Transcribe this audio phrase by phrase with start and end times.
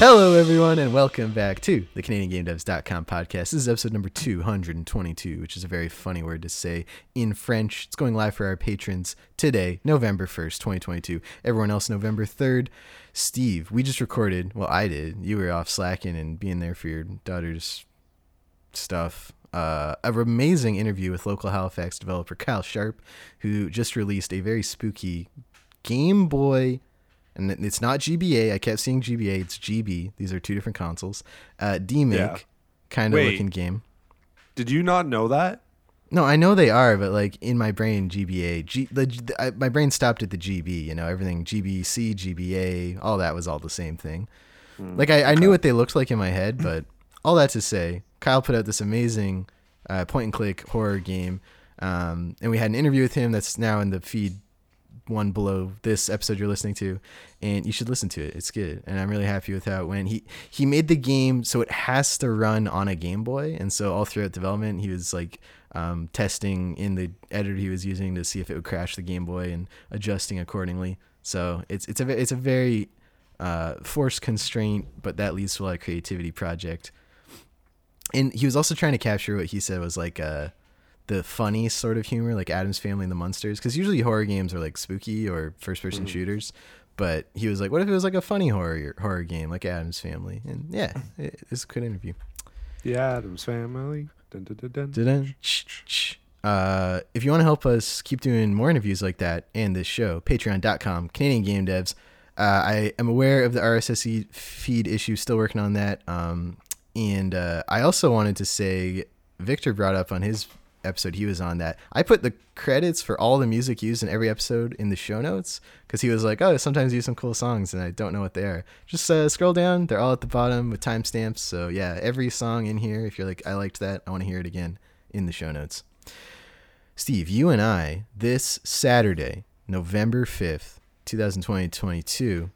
[0.00, 3.50] Hello, everyone, and welcome back to the CanadianGameDevs.com podcast.
[3.50, 6.86] This is episode number 222, which is a very funny word to say
[7.16, 7.86] in French.
[7.86, 11.20] It's going live for our patrons today, November 1st, 2022.
[11.44, 12.68] Everyone else, November 3rd.
[13.12, 15.16] Steve, we just recorded, well, I did.
[15.26, 17.84] You were off slacking and being there for your daughter's
[18.78, 19.32] stuff.
[19.52, 23.00] Uh, an amazing interview with local Halifax developer Kyle Sharp,
[23.40, 25.28] who just released a very spooky
[25.82, 26.80] Game Boy
[27.34, 28.52] and it's not GBA.
[28.52, 29.40] I kept seeing GBA.
[29.40, 30.12] It's GB.
[30.16, 31.22] These are two different consoles.
[31.60, 32.36] Uh, DMake Yeah.
[32.90, 33.82] kind of looking game.
[34.56, 35.62] Did you not know that?
[36.10, 38.64] No, I know they are, but like in my brain, GBA.
[38.66, 40.84] G, the, the I, my brain stopped at the GB.
[40.86, 44.26] You know, everything GBC, GBA, all that was all the same thing.
[44.78, 46.84] like I, I knew what they looked like in my head, but
[47.24, 49.48] all that to say, Kyle put out this amazing
[49.88, 51.40] uh, point and click horror game,
[51.80, 54.34] um, and we had an interview with him that's now in the feed
[55.06, 57.00] one below this episode you're listening to,
[57.40, 58.34] and you should listen to it.
[58.34, 60.08] It's good, and I'm really happy with how it went.
[60.08, 63.72] He he made the game so it has to run on a Game Boy, and
[63.72, 65.40] so all throughout development, he was like
[65.72, 69.02] um, testing in the editor he was using to see if it would crash the
[69.02, 70.98] Game Boy and adjusting accordingly.
[71.22, 72.88] So it's it's a it's a very
[73.40, 76.90] uh, forced constraint, but that leads to a lot of creativity project.
[78.14, 80.48] And he was also trying to capture what he said was like uh,
[81.08, 84.54] the funny sort of humor, like Addams Family and the Munsters, because usually horror games
[84.54, 86.52] are like spooky or first person shooters.
[86.96, 89.64] But he was like, "What if it was like a funny horror horror game like
[89.64, 92.14] Addams Family?" And yeah, it, it's a good interview.
[92.82, 94.08] The Addams Family.
[94.30, 94.90] Dun, dun, dun, dun.
[94.90, 95.36] Did I?
[96.44, 99.86] Uh, if you want to help us keep doing more interviews like that and this
[99.86, 101.94] show, patreon.com, Canadian Game Devs.
[102.36, 106.02] Uh, I am aware of the RSS feed issue, still working on that.
[106.06, 106.58] Um,
[106.98, 109.04] and uh, I also wanted to say,
[109.38, 110.48] Victor brought up on his
[110.84, 114.08] episode he was on that I put the credits for all the music used in
[114.08, 117.14] every episode in the show notes because he was like, oh, sometimes you use some
[117.14, 118.64] cool songs and I don't know what they are.
[118.86, 121.38] Just uh, scroll down; they're all at the bottom with timestamps.
[121.38, 124.28] So yeah, every song in here, if you're like, I liked that, I want to
[124.28, 124.78] hear it again
[125.10, 125.84] in the show notes.
[126.96, 132.50] Steve, you and I this Saturday, November 5th, 2020 2022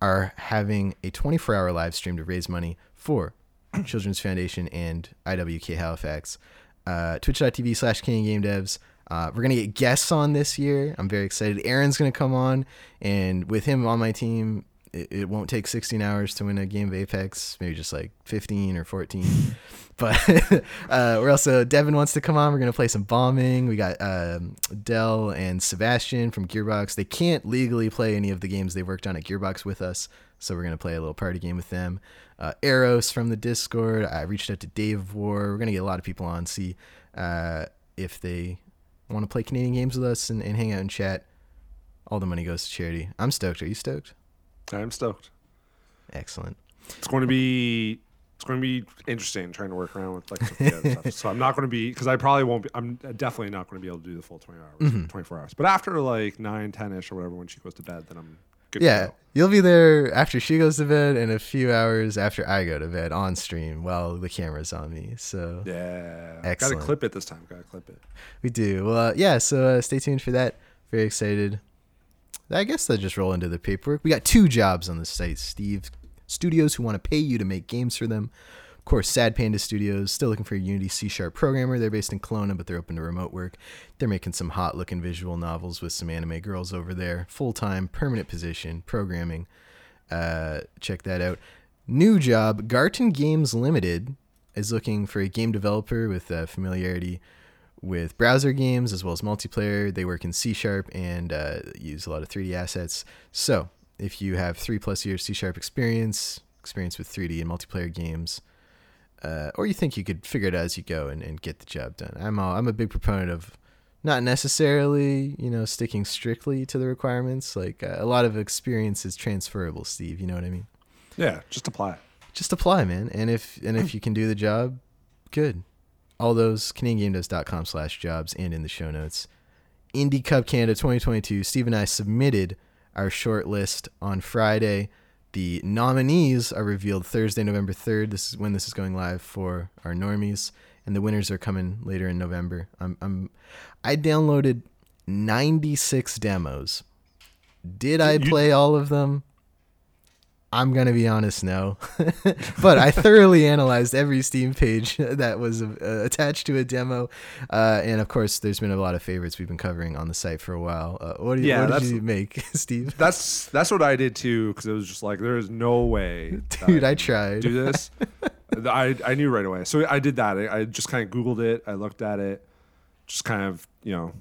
[0.00, 2.76] are having a 24 hour live stream to raise money
[3.06, 3.34] for
[3.84, 6.38] Children's Foundation and IWK Halifax.
[6.84, 8.78] Uh, Twitch.tv slash King Game Devs.
[9.08, 10.96] Uh, we're going to get guests on this year.
[10.98, 11.64] I'm very excited.
[11.64, 12.66] Aaron's going to come on,
[13.00, 16.66] and with him on my team, it, it won't take 16 hours to win a
[16.66, 19.24] game of Apex, maybe just like 15 or 14.
[19.96, 20.28] but
[20.90, 22.52] uh, we're also, Devin wants to come on.
[22.52, 23.68] We're going to play some bombing.
[23.68, 26.96] We got um, Dell and Sebastian from Gearbox.
[26.96, 30.08] They can't legally play any of the games they worked on at Gearbox with us,
[30.46, 31.98] so we're going to play a little party game with them.
[32.38, 34.04] Uh, Eros from the Discord.
[34.06, 35.50] I reached out to Dave of War.
[35.50, 36.76] We're going to get a lot of people on, see
[37.16, 38.58] uh, if they
[39.10, 41.24] want to play Canadian games with us and, and hang out and chat.
[42.08, 43.08] All the money goes to charity.
[43.18, 43.62] I'm stoked.
[43.62, 44.14] Are you stoked?
[44.72, 45.30] I'm stoked.
[46.12, 46.56] Excellent.
[46.98, 47.98] It's going to be
[48.36, 51.12] it's going to be interesting trying to work around with like the stuff.
[51.14, 52.68] So I'm not going to be because I probably won't be.
[52.74, 55.06] I'm definitely not going to be able to do the full 20 hours, Mm-hmm.
[55.06, 55.54] 24 hours.
[55.54, 58.38] But after like nine, 10 ish or whatever, when she goes to bed, then I'm
[58.70, 58.82] good.
[58.82, 59.14] Yeah, go.
[59.34, 62.78] you'll be there after she goes to bed and a few hours after I go
[62.78, 65.14] to bed on stream while the camera's on me.
[65.16, 66.40] So Yeah.
[66.44, 66.74] Excellent.
[66.74, 67.46] Got to clip it this time.
[67.48, 67.98] Got to clip it.
[68.42, 68.84] we do.
[68.86, 70.56] Well, uh, yeah, so uh, stay tuned for that.
[70.90, 71.60] Very excited.
[72.50, 74.02] I guess they'll just roll into the paperwork.
[74.04, 75.90] We got two jobs on the site, Steve.
[76.28, 78.30] Studios who want to pay you to make games for them.
[78.86, 81.76] Of course, Sad Panda Studios, still looking for a Unity C Sharp programmer.
[81.76, 83.56] They're based in Kelowna, but they're open to remote work.
[83.98, 87.26] They're making some hot looking visual novels with some anime girls over there.
[87.28, 89.48] Full time, permanent position, programming.
[90.08, 91.40] Uh, check that out.
[91.88, 94.14] New job, Garten Games Limited
[94.54, 97.20] is looking for a game developer with uh, familiarity
[97.82, 99.92] with browser games as well as multiplayer.
[99.92, 103.04] They work in C Sharp and uh, use a lot of 3D assets.
[103.32, 107.92] So, if you have three plus years C Sharp experience, experience with 3D and multiplayer
[107.92, 108.42] games,
[109.22, 111.58] uh, or you think you could figure it out as you go and, and get
[111.58, 113.52] the job done, I'm a, I'm a big proponent of
[114.04, 117.56] not necessarily you know sticking strictly to the requirements.
[117.56, 120.20] Like uh, a lot of experience is transferable, Steve.
[120.20, 120.66] You know what I mean?
[121.16, 121.40] Yeah.
[121.50, 121.98] Just apply
[122.36, 123.10] just apply, man.
[123.12, 124.78] And if and if you can do the job,
[125.32, 125.64] good.
[126.20, 129.26] All those CanadianGameDevs.com slash jobs and in the show notes.
[129.94, 131.42] Indie Cup Canada 2022.
[131.42, 132.56] Steve and I submitted
[132.94, 134.90] our short list on Friday.
[135.36, 138.10] The nominees are revealed Thursday, November 3rd.
[138.10, 140.50] This is when this is going live for our normies.
[140.86, 142.68] And the winners are coming later in November.
[142.80, 143.28] I'm, I'm
[143.84, 144.62] I downloaded
[145.06, 146.84] 96 demos.
[147.76, 149.24] Did I play all of them?
[150.52, 151.76] I'm gonna be honest, no.
[152.62, 157.10] but I thoroughly analyzed every Steam page that was uh, attached to a demo,
[157.50, 160.14] uh, and of course, there's been a lot of favorites we've been covering on the
[160.14, 160.98] site for a while.
[161.00, 162.96] Uh, what, do you, Yeah, what did you make, Steve?
[162.96, 166.40] That's that's what I did too because it was just like there is no way,
[166.66, 167.42] Dude, I can tried.
[167.42, 167.90] do this.
[168.64, 170.38] I I knew right away, so I did that.
[170.38, 171.64] I, I just kind of googled it.
[171.66, 172.46] I looked at it,
[173.06, 174.12] just kind of you know,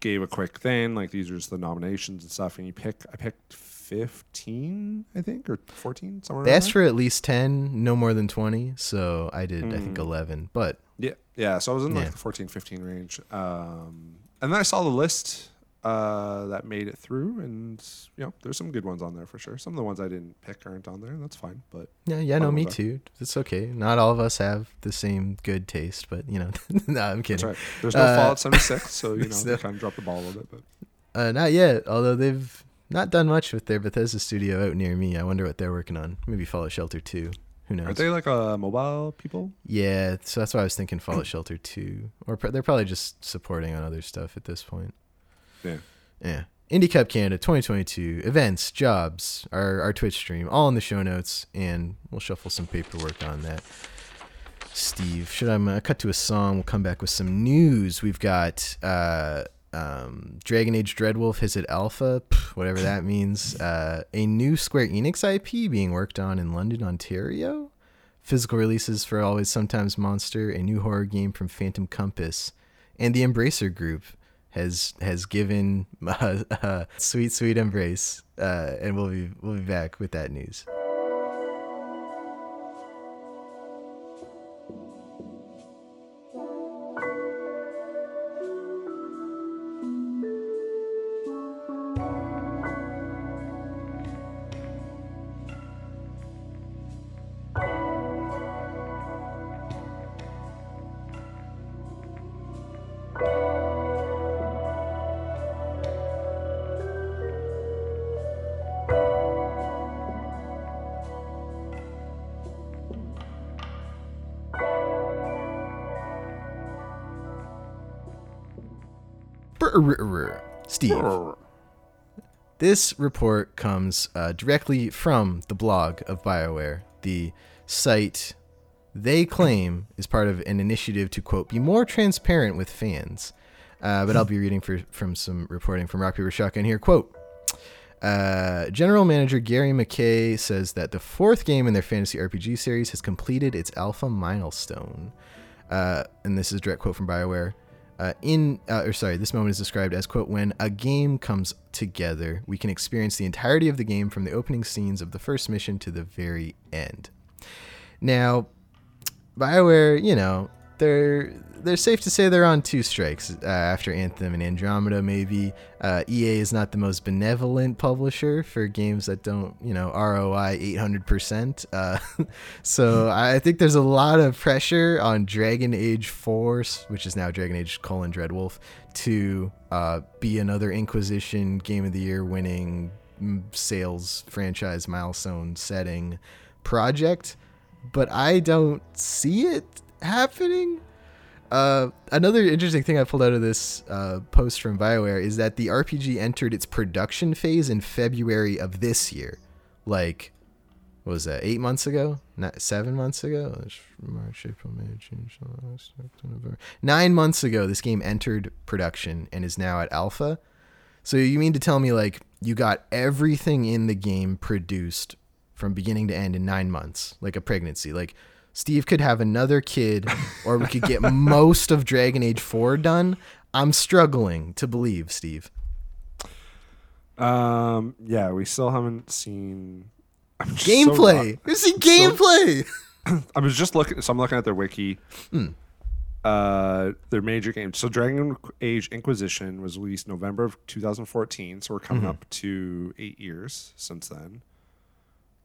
[0.00, 3.02] gave a quick thing like these are just the nominations and stuff, and you pick.
[3.12, 3.54] I picked
[3.88, 6.44] fifteen, I think, or fourteen somewhere.
[6.44, 8.72] They asked for at least ten, no more than twenty.
[8.76, 10.00] So I did, I think, Mm.
[10.02, 10.50] eleven.
[10.52, 11.58] But Yeah, yeah.
[11.58, 13.20] So I was in like the 14, 15 range.
[13.30, 15.50] Um, and then I saw the list
[15.84, 17.82] uh, that made it through, and
[18.16, 19.56] you know, there's some good ones on there for sure.
[19.58, 21.62] Some of the ones I didn't pick aren't on there, and that's fine.
[21.70, 23.00] But yeah, yeah, no, me ones, too.
[23.20, 23.66] It's okay.
[23.66, 26.50] Not all of us have the same good taste, but you know,
[26.88, 27.46] no, I'm that's kidding.
[27.48, 27.56] right.
[27.80, 30.02] There's no Uh, Fallout 76, so you know, there's they no- kind of dropped the
[30.02, 30.48] ball a little bit.
[30.50, 31.86] But Uh, not yet.
[31.86, 35.16] Although they've not done much with their Bethesda studio out near me.
[35.16, 36.18] I wonder what they're working on.
[36.26, 37.30] Maybe Fallout Shelter two.
[37.68, 37.88] Who knows?
[37.88, 39.52] are they like uh, mobile people?
[39.66, 42.10] Yeah, so that's why I was thinking Fallout Shelter 2.
[42.26, 44.94] Or pr- they're probably just supporting on other stuff at this point.
[45.62, 45.76] Yeah.
[46.24, 46.44] Yeah.
[46.70, 51.46] Indie Cup Canada 2022 events, jobs, our our Twitch stream, all in the show notes,
[51.54, 53.62] and we'll shuffle some paperwork on that.
[54.72, 56.56] Steve, should I uh, cut to a song?
[56.56, 58.00] We'll come back with some news.
[58.00, 62.22] We've got uh, um, Dragon Age Dreadwolf has hit alpha,
[62.54, 63.56] whatever that means.
[63.68, 67.70] Uh, a new Square Enix IP being worked on in London, Ontario.
[68.22, 72.52] Physical releases for Always Sometimes Monster, a new horror game from Phantom Compass,
[72.98, 74.04] and the Embracer Group
[74.50, 79.98] has has given uh, uh, sweet sweet embrace, uh, and we'll be we'll be back
[79.98, 80.64] with that news.
[120.66, 121.04] Steve.
[122.58, 127.32] This report comes uh, directly from the blog of BioWare, the
[127.66, 128.34] site
[128.94, 133.32] they claim is part of an initiative to, quote, be more transparent with fans.
[133.80, 136.78] Uh, but I'll be reading for, from some reporting from Rock Paper Shotgun here.
[136.78, 137.14] Quote,
[138.02, 142.90] uh, General Manager Gary McKay says that the fourth game in their fantasy RPG series
[142.90, 145.12] has completed its alpha milestone.
[145.70, 147.54] Uh, and this is a direct quote from BioWare.
[147.98, 151.54] Uh, in, uh, or sorry, this moment is described as quote when a game comes
[151.72, 155.18] together, we can experience the entirety of the game from the opening scenes of the
[155.18, 157.10] first mission to the very end.
[158.00, 158.46] Now,
[159.36, 160.48] Bioware, you know,
[160.78, 165.02] they're they're safe to say they're on two strikes uh, after Anthem and Andromeda.
[165.02, 169.92] Maybe uh, EA is not the most benevolent publisher for games that don't, you know,
[169.92, 171.66] ROI 800 percent.
[171.72, 171.98] Uh,
[172.62, 177.30] so I think there's a lot of pressure on Dragon Age 4, which is now
[177.30, 178.58] Dragon Age colon Dreadwolf,
[178.94, 186.18] to uh, be another Inquisition Game of the Year winning mm, sales franchise milestone setting
[186.62, 187.36] project
[187.92, 190.80] but I don't see it happening.
[191.50, 195.56] Uh, another interesting thing I pulled out of this uh, post from BioWare is that
[195.56, 199.38] the RPG entered its production phase in February of this year.
[199.86, 200.32] Like,
[201.04, 202.20] what was that, eight months ago?
[202.36, 203.64] Not seven months ago?
[204.02, 205.92] March, April, May, June, July, August.
[206.82, 210.38] Nine months ago, this game entered production and is now at alpha.
[211.02, 215.16] So you mean to tell me, like, you got everything in the game produced
[215.54, 217.92] from beginning to end in nine months, like a pregnancy.
[217.92, 218.14] Like
[218.58, 220.04] Steve could have another kid,
[220.44, 223.16] or we could get most of Dragon Age Four done.
[223.54, 225.48] I'm struggling to believe, Steve.
[227.16, 229.90] Um, yeah, we still haven't seen
[230.40, 231.34] I'm so Gameplay.
[231.34, 232.66] not- We see gameplay.
[233.36, 234.00] I was just looking.
[234.02, 234.98] So I'm looking at their wiki.
[235.30, 235.46] Hmm.
[236.24, 237.78] Uh, their major games.
[237.78, 241.62] So Dragon Age Inquisition was released November of 2014.
[241.62, 242.10] So we're coming Mm-hmm.
[242.10, 244.42] up to eight years since then.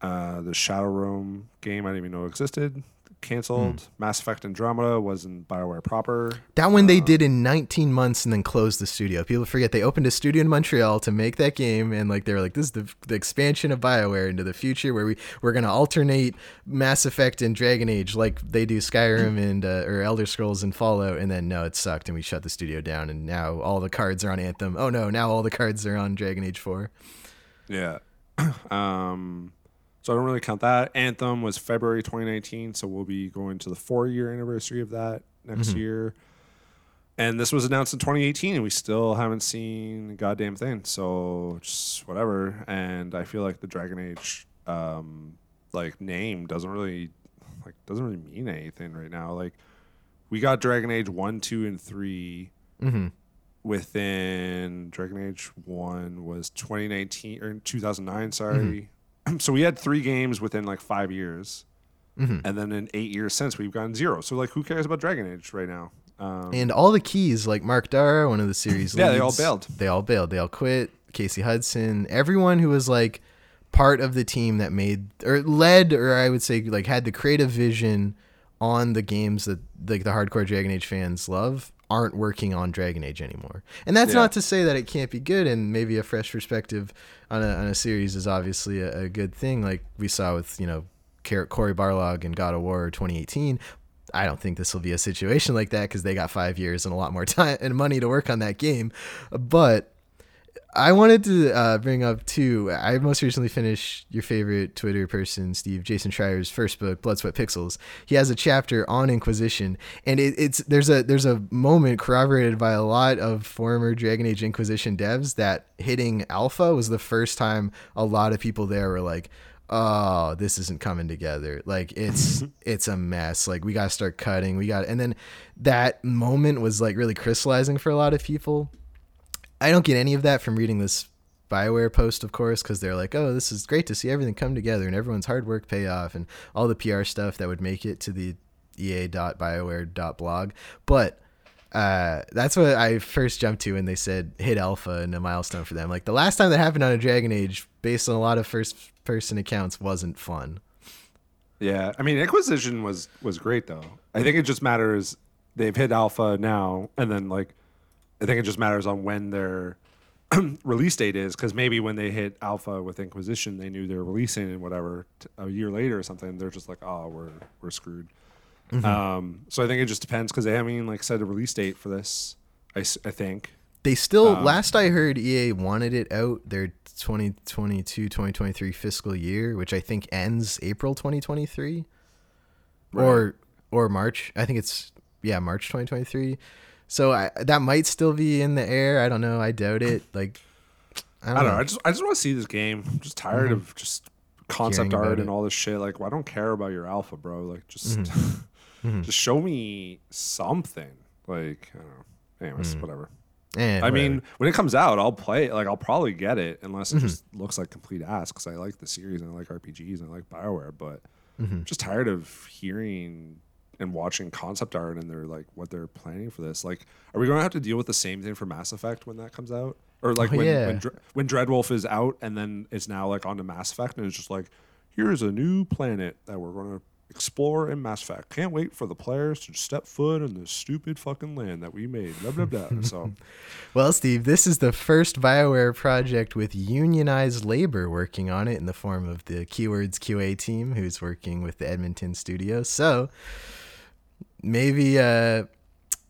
[0.01, 2.82] Uh, the Shadow Realm game I didn't even know existed.
[3.22, 3.80] Canceled.
[3.80, 4.04] Hmm.
[4.04, 6.34] Mass Effect Andromeda was in Bioware proper.
[6.56, 9.24] That one they did in 19 months and then closed the studio.
[9.24, 12.34] People forget they opened a studio in Montreal to make that game, and like they
[12.34, 15.54] were like, "This is the, the expansion of Bioware into the future, where we we're
[15.54, 20.26] gonna alternate Mass Effect and Dragon Age like they do Skyrim and uh, or Elder
[20.26, 23.26] Scrolls and Fallout." And then no, it sucked, and we shut the studio down, and
[23.26, 24.76] now all the cards are on Anthem.
[24.78, 26.92] Oh no, now all the cards are on Dragon Age 4.
[27.70, 28.00] Yeah.
[28.72, 29.54] um,
[30.04, 30.92] So I don't really count that.
[30.94, 35.24] Anthem was February 2019, so we'll be going to the four year anniversary of that
[35.46, 35.78] next Mhm.
[35.78, 36.14] year.
[37.18, 40.84] And this was announced in 2018, and we still haven't seen a goddamn thing.
[40.84, 42.64] So just whatever.
[42.68, 45.38] And I feel like the Dragon Age, um,
[45.74, 47.10] like name doesn't really,
[47.66, 49.32] like doesn't really mean anything right now.
[49.34, 49.54] Like
[50.30, 52.50] we got Dragon Age one, two, and three
[52.82, 53.08] Mm-hmm.
[53.64, 58.90] within Dragon Age 1 was 2019 or 2009, sorry.
[59.39, 61.65] so we had 3 games within like 5 years.
[62.20, 62.39] Mm-hmm.
[62.46, 64.22] And then in 8 years since we've gotten 0.
[64.22, 65.92] So like who cares about Dragon Age right now?
[66.20, 69.36] Um, And all the keys, like Mark Darrah, one of the series Yeah, they all
[69.36, 69.68] bailed.
[69.77, 70.30] They all bailed.
[70.30, 70.92] They all quit.
[71.12, 73.22] Casey Hudson, everyone who was like
[73.72, 77.12] part of the team that made or led, or I would say like had the
[77.12, 78.15] creative vision
[78.62, 83.04] on the games that like the hardcore Dragon Age fans love aren't working on Dragon
[83.04, 83.64] Age anymore.
[83.86, 84.22] And that's Yeah.
[84.22, 86.92] not to say that it can't be good and maybe a fresh perspective
[87.30, 90.60] on a, on a series is obviously a, a good thing like we saw with,
[90.60, 90.86] you know,
[91.24, 93.60] Cory Barlog and God of War 2018.
[94.14, 96.86] I don't think this will be a situation like that because they got five years
[96.86, 98.92] and a lot more time and money to work on that game.
[99.32, 99.93] But
[100.75, 102.72] I wanted to uh, bring up too.
[102.72, 107.36] I most recently finished your favorite Twitter person, Steve Jason Schreier's first book, Blood Sweat
[107.36, 107.77] Pixels.
[108.06, 112.58] He has a chapter on Inquisition, and it, it's there's a there's a moment corroborated
[112.58, 117.38] by a lot of former Dragon Age Inquisition devs that hitting Alpha was the first
[117.38, 119.30] time a lot of people there were like,
[119.70, 121.62] "Oh, this isn't coming together.
[121.65, 123.48] Like it's it's a mess.
[123.48, 124.58] Like we got to start cutting.
[124.58, 125.15] We got." And then
[125.58, 128.72] that moment was like really crystallizing for a lot of people.
[129.63, 131.08] I don't get any of that from reading this
[131.50, 134.55] Bioware post, of course, because they're like, "Oh, this is great to see everything come
[134.55, 137.86] together and everyone's hard work pay off and all the PR stuff that would make
[137.86, 138.36] it to the
[138.77, 140.51] ea.bioware.blog."
[140.86, 141.20] But
[141.72, 145.63] uh, that's what I first jumped to when they said hit alpha and a milestone
[145.63, 145.89] for them.
[145.89, 148.46] Like the last time that happened on a Dragon Age, based on a lot of
[148.46, 150.60] first-person accounts, wasn't fun.
[151.60, 153.86] yeah, I mean Inquisition was was great though.
[154.13, 155.15] I think it just matters
[155.55, 157.53] they've hit alpha now and then like
[158.22, 159.77] I think it just matters on when their
[160.63, 164.03] release date is because maybe when they hit alpha with Inquisition, they knew they were
[164.03, 166.38] releasing and whatever t- a year later or something.
[166.38, 168.08] They're just like, oh, we're we're screwed.
[168.84, 171.53] Um, so I think it just depends because they haven't even like set a release
[171.53, 172.38] date for this.
[172.75, 173.53] I, I think.
[173.84, 176.67] They still, Um, last I heard, EA wanted it out their
[176.98, 181.86] 2022 2023 fiscal year, which I think ends April 2023
[182.96, 183.36] or
[183.72, 184.32] or March.
[184.36, 184.91] I think it's
[185.22, 186.38] yeah March 2023.
[186.88, 189.02] So I, that might still be in the air.
[189.02, 189.40] I don't know.
[189.42, 190.04] I doubt it.
[190.13, 190.42] Like
[191.25, 191.52] I I don't, don't know.
[191.54, 191.60] know.
[191.60, 192.84] I just I just want to see this game.
[192.92, 194.10] I'm just tired of just
[194.50, 195.32] concept art and it.
[195.32, 195.80] all this shit.
[195.80, 197.44] Like, well, I don't care about your alpha, bro.
[197.44, 199.02] Like, just Mhm.
[199.04, 200.92] just show me something.
[201.28, 202.48] Like, I don't know.
[202.48, 203.10] Anyways, whatever.
[203.56, 203.96] Eh, I whatever.
[203.96, 205.54] mean, when it comes out, I'll play it.
[205.54, 206.98] Like, I'll probably get it unless Mm-hmm.
[207.06, 210.02] it just looks like complete ass because I like the series and I like RPGs
[210.02, 210.74] and I like Bioware.
[210.78, 211.02] But
[211.42, 211.54] Mm-hmm.
[211.56, 213.38] I'm just tired of hearing
[213.80, 216.63] and watching concept art and they're like what they're planning for this.
[216.63, 219.08] Like, are we going to have to deal with the same thing for Mass Effect
[219.08, 219.77] when that comes out?
[220.01, 220.68] Or like Oh, when yeah.
[220.68, 223.98] when, Dre- when Dreadwolf is out and then it's now like on to Mass Effect
[223.98, 224.48] and it's just like
[224.96, 228.30] here's a new planet that we're going to explore in Mass Effect.
[228.30, 231.86] Can't wait for the players to step foot in this stupid fucking land that we
[231.88, 232.20] made.
[232.22, 232.82] Blah blah blah.
[232.82, 233.13] So
[233.74, 238.65] Well, Steve, this is the first BioWare project with unionized labor working on it in
[238.65, 242.63] the form of the Keywords QA team who's working with the Edmonton studio.
[242.63, 243.10] So
[244.42, 245.46] maybe uh,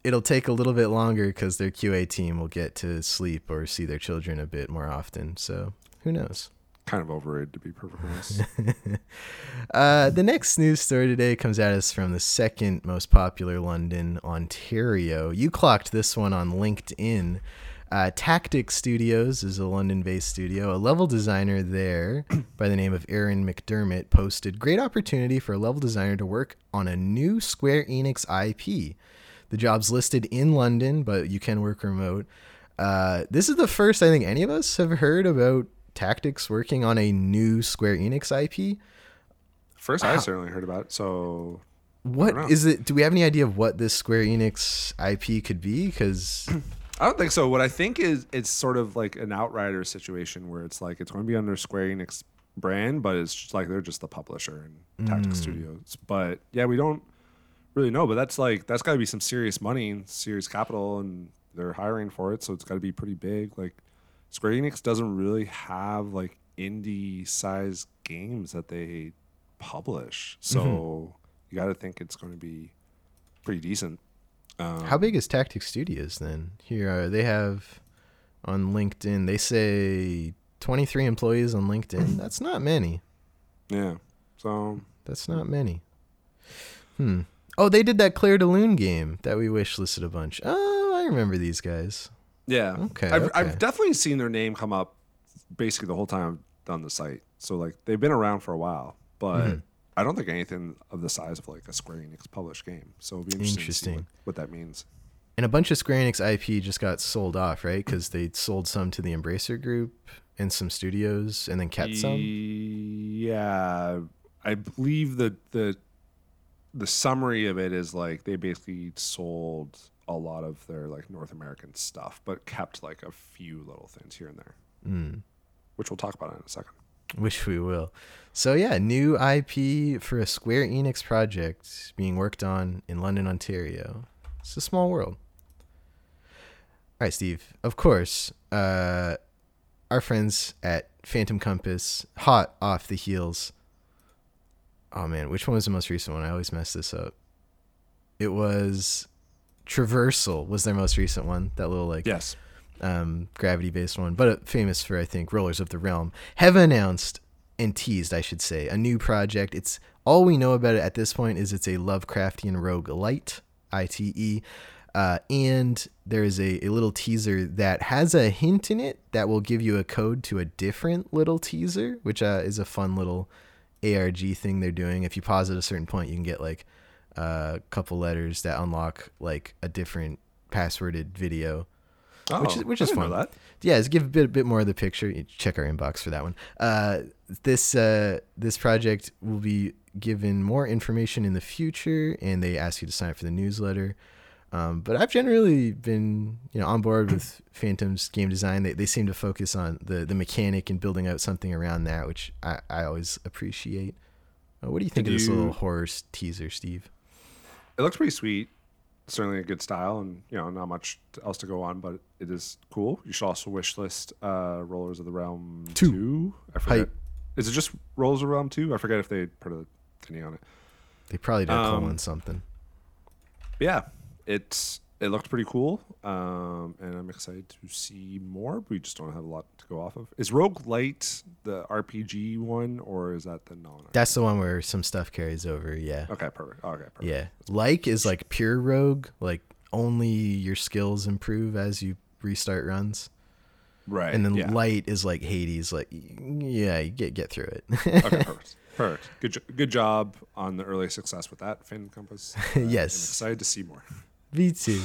[0.03, 3.65] it'll take a little bit longer because their QA team will get to sleep or
[3.65, 5.37] see their children a bit more often.
[5.37, 6.49] So who knows?
[6.85, 8.41] kind of overrated to be perfectly honest.
[9.73, 14.19] Uh, the next news story today comes at us from the second most popular London,
[14.23, 15.31] Ontario.
[15.31, 17.39] You clocked this one on LinkedIn.
[17.93, 20.75] Uh, Tactic Studios is a London based studio.
[20.75, 22.25] A level designer there
[22.57, 26.57] by the name of Aaron McDermott posted Great opportunity for a level designer to work
[26.73, 28.95] on a new Square Enix IP.
[29.51, 32.25] The job's listed in London, but you can work remote.
[32.79, 36.83] Uh, this is the first I think any of us have heard about Tactics working
[36.83, 38.79] on a new Square Enix IP.
[39.75, 40.91] First, I certainly heard about it.
[40.91, 41.61] So
[42.01, 42.85] what is it?
[42.85, 45.85] Do we have any idea of what this Square Enix IP could be?
[45.85, 46.49] Because
[47.03, 47.49] I don't think so.
[47.49, 51.11] What I think is it's sort of like an outrider situation where it's like it's
[51.11, 52.23] going to be under Square Enix
[52.55, 55.41] brand, but it's just like they're just the publisher and Tactical hmm.
[55.41, 55.97] Studios.
[56.07, 57.03] But yeah, we don't
[57.73, 58.07] really know.
[58.07, 61.73] But that's like that's got to be some serious money and serious capital, and they're
[61.73, 63.57] hiring for it, so it's got to be pretty big.
[63.57, 63.75] Like
[64.29, 69.11] Square Enix doesn't really have like indie size games that they
[69.59, 71.11] publish, so mm-hmm.
[71.49, 72.71] you got to think it's going to be
[73.43, 73.99] pretty decent.
[74.59, 76.51] Um, how big is Tactic Studios then?
[76.63, 77.79] Here uh, they have
[78.45, 79.25] on LinkedIn.
[79.25, 82.17] They say 23 employees on LinkedIn.
[82.17, 83.01] That's not many.
[83.69, 83.95] Yeah.
[84.37, 85.81] So That's not many.
[86.97, 87.21] Hmm.
[87.57, 90.41] Oh, they did that Claire de Lune game that we wish listed a bunch.
[90.43, 92.09] Oh, I remember these guys.
[92.47, 92.75] yeah.
[92.77, 93.31] Okay, I've, okay.
[93.39, 94.95] I've definitely seen their name come up
[95.55, 97.21] basically the whole time I've done the site.
[97.37, 99.59] So like they've been around for a while, but Mm-hmm.
[99.95, 102.93] I don't think anything of the size of like a Square Enix published game.
[102.99, 103.95] So it'll be interesting, to see Interesting.
[103.95, 104.85] what, what that means.
[105.37, 107.83] And a bunch of Square Enix IP just got sold off, right?
[107.83, 109.93] Because they sold some to the Embracer Group
[110.37, 112.17] and some studios, and then kept some.
[112.19, 113.99] Yeah,
[114.43, 115.75] I believe that the
[116.73, 121.31] the summary of it is like they basically sold a lot of their like North
[121.31, 124.55] American stuff, but kept like a few little things here and there,
[124.87, 125.21] Mm.
[125.75, 126.73] which we'll talk about in a second.
[127.17, 127.91] Which we will.
[128.31, 134.05] So yeah, new IP for a Square Enix project being worked on in London, Ontario.
[134.39, 135.17] It's a small world.
[136.99, 137.53] All right, Steve.
[137.63, 139.17] Of course, uh,
[139.91, 143.53] our friends at Phantom Compass, hot off the heels.
[144.91, 146.25] Oh man, which one was the most recent one?
[146.25, 147.13] I always mess this up.
[148.19, 149.07] It was
[149.65, 151.51] Traversal was their most recent one.
[151.55, 152.35] That little like Yes,
[152.81, 157.19] um, gravity based one, but famous for I think Rollers of the Realm, have announced
[157.59, 159.53] and teased, I should say, a new project.
[159.55, 163.85] It's all we know about it at this point is it's a Lovecraftian roguelite, I
[163.85, 164.41] T E,
[164.95, 169.29] uh, and there is a, a little teaser that has a hint in it that
[169.29, 172.95] will give you a code to a different little teaser, which uh, is a fun
[172.95, 173.29] little
[173.83, 175.03] ARG thing they're doing.
[175.03, 176.65] If you pause at a certain point, you can get like
[177.15, 180.19] a couple letters that unlock like a different
[180.51, 181.67] passworded video
[182.31, 183.09] which is Oh, which is fun.
[183.11, 183.31] that.
[183.61, 185.09] Yeah, let's give a bit a bit more of the picture.
[185.09, 186.35] You Check our inbox for that one.
[186.59, 186.99] Uh,
[187.43, 192.81] this uh, this project will be given more information in the future, and they ask
[192.81, 193.95] you to sign up for the newsletter.
[194.51, 198.63] Um, but I've generally been you know on board with Phantom's game design.
[198.63, 202.07] They, they seem to focus on the the mechanic and building out something around that,
[202.07, 203.95] which I, I always appreciate.
[204.63, 206.89] Uh, what do you think Did of this you- little horror teaser, Steve?
[207.77, 208.49] It looks pretty sweet.
[209.07, 212.31] Certainly a good style, and you know, not much else to go on, but it
[212.31, 213.01] is cool.
[213.05, 215.91] You should also wish list uh, Rollers of the Realm Two.
[215.91, 216.33] two.
[216.55, 216.77] I forget.
[216.79, 216.95] Hype.
[217.35, 218.73] Is it just Rollers of the Realm two?
[218.73, 219.65] I forget if they put a
[220.05, 220.39] thingy on it.
[221.09, 222.41] They probably did Um, colon something.
[223.59, 223.81] Yeah,
[224.25, 228.61] it's it looked pretty cool, um, and I'm excited to see more.
[228.61, 230.07] But we just don't have a lot to go off of.
[230.17, 233.85] Is Roguelite the RPG one, or is that the non?
[233.91, 235.75] That's the one where some stuff carries over.
[235.75, 236.07] Yeah.
[236.09, 236.63] okay, perfect.
[236.63, 237.03] Okay, perfect.
[237.03, 237.27] Yeah.
[237.49, 243.09] Like is like pure rogue, like only your skills improve as you restart runs.
[243.87, 244.13] right.
[244.13, 244.51] And then yeah.
[244.51, 247.63] light is like Hades, like yeah, you get get through it.
[247.85, 248.55] okay, perfect.
[248.75, 249.07] Perfect.
[249.19, 252.35] Good, good job on the early success with that, Phantom Compass.
[252.55, 252.95] Uh, Yes.
[252.95, 253.83] I'm excited to see more.
[254.33, 254.81] Me too.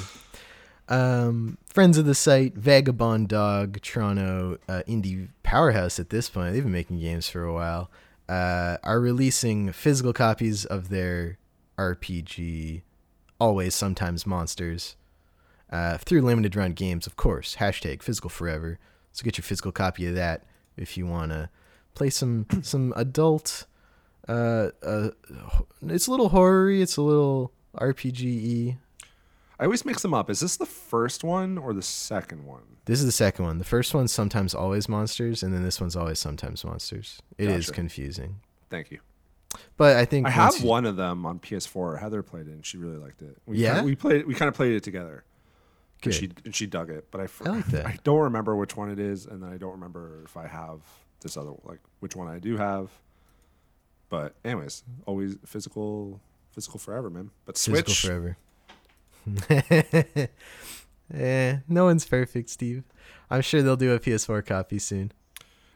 [0.88, 6.52] Um, friends of the site, Vagabond Dog, Toronto uh, indie powerhouse at this point.
[6.52, 7.90] They've been making games for a while.
[8.28, 11.38] Uh, are releasing physical copies of their
[11.78, 12.82] RPG,
[13.40, 14.96] always sometimes monsters,
[15.70, 17.56] uh, through limited run games, of course.
[17.56, 18.78] Hashtag physical forever.
[19.12, 20.44] So get your physical copy of that
[20.76, 21.48] if you want to
[21.94, 23.66] play some some adult.
[24.28, 25.10] Uh, uh,
[25.86, 28.76] it's a little horror-y, It's a little RPG-y.
[29.60, 30.30] I always mix them up.
[30.30, 32.62] Is this the first one or the second one?
[32.84, 33.58] This is the second one.
[33.58, 37.20] The first one's sometimes always monsters, and then this one's always sometimes monsters.
[37.38, 37.74] It is Gotcha.
[37.74, 38.36] confusing,
[38.70, 39.00] Thank you.
[39.76, 41.98] but I think I have you- one of them on PS4.
[41.98, 43.36] Heather played it and she really liked it.
[43.46, 43.74] We Yeah?
[43.74, 44.26] kinda, we played.
[44.26, 45.24] We kind of played it together.
[46.02, 46.10] Good.
[46.10, 47.86] And she and she dug it, but I, I like that.
[47.94, 50.80] I don't remember which one it is, and then I don't remember if I have
[51.20, 52.90] this other like which one I do have.
[54.08, 56.20] But anyways, always physical,
[56.52, 57.30] physical forever, man.
[57.44, 58.38] But Physical Switch, forever.
[61.14, 62.84] eh, no one's perfect, Steve.
[63.30, 65.12] I'm sure they'll do a PS4 copy soon.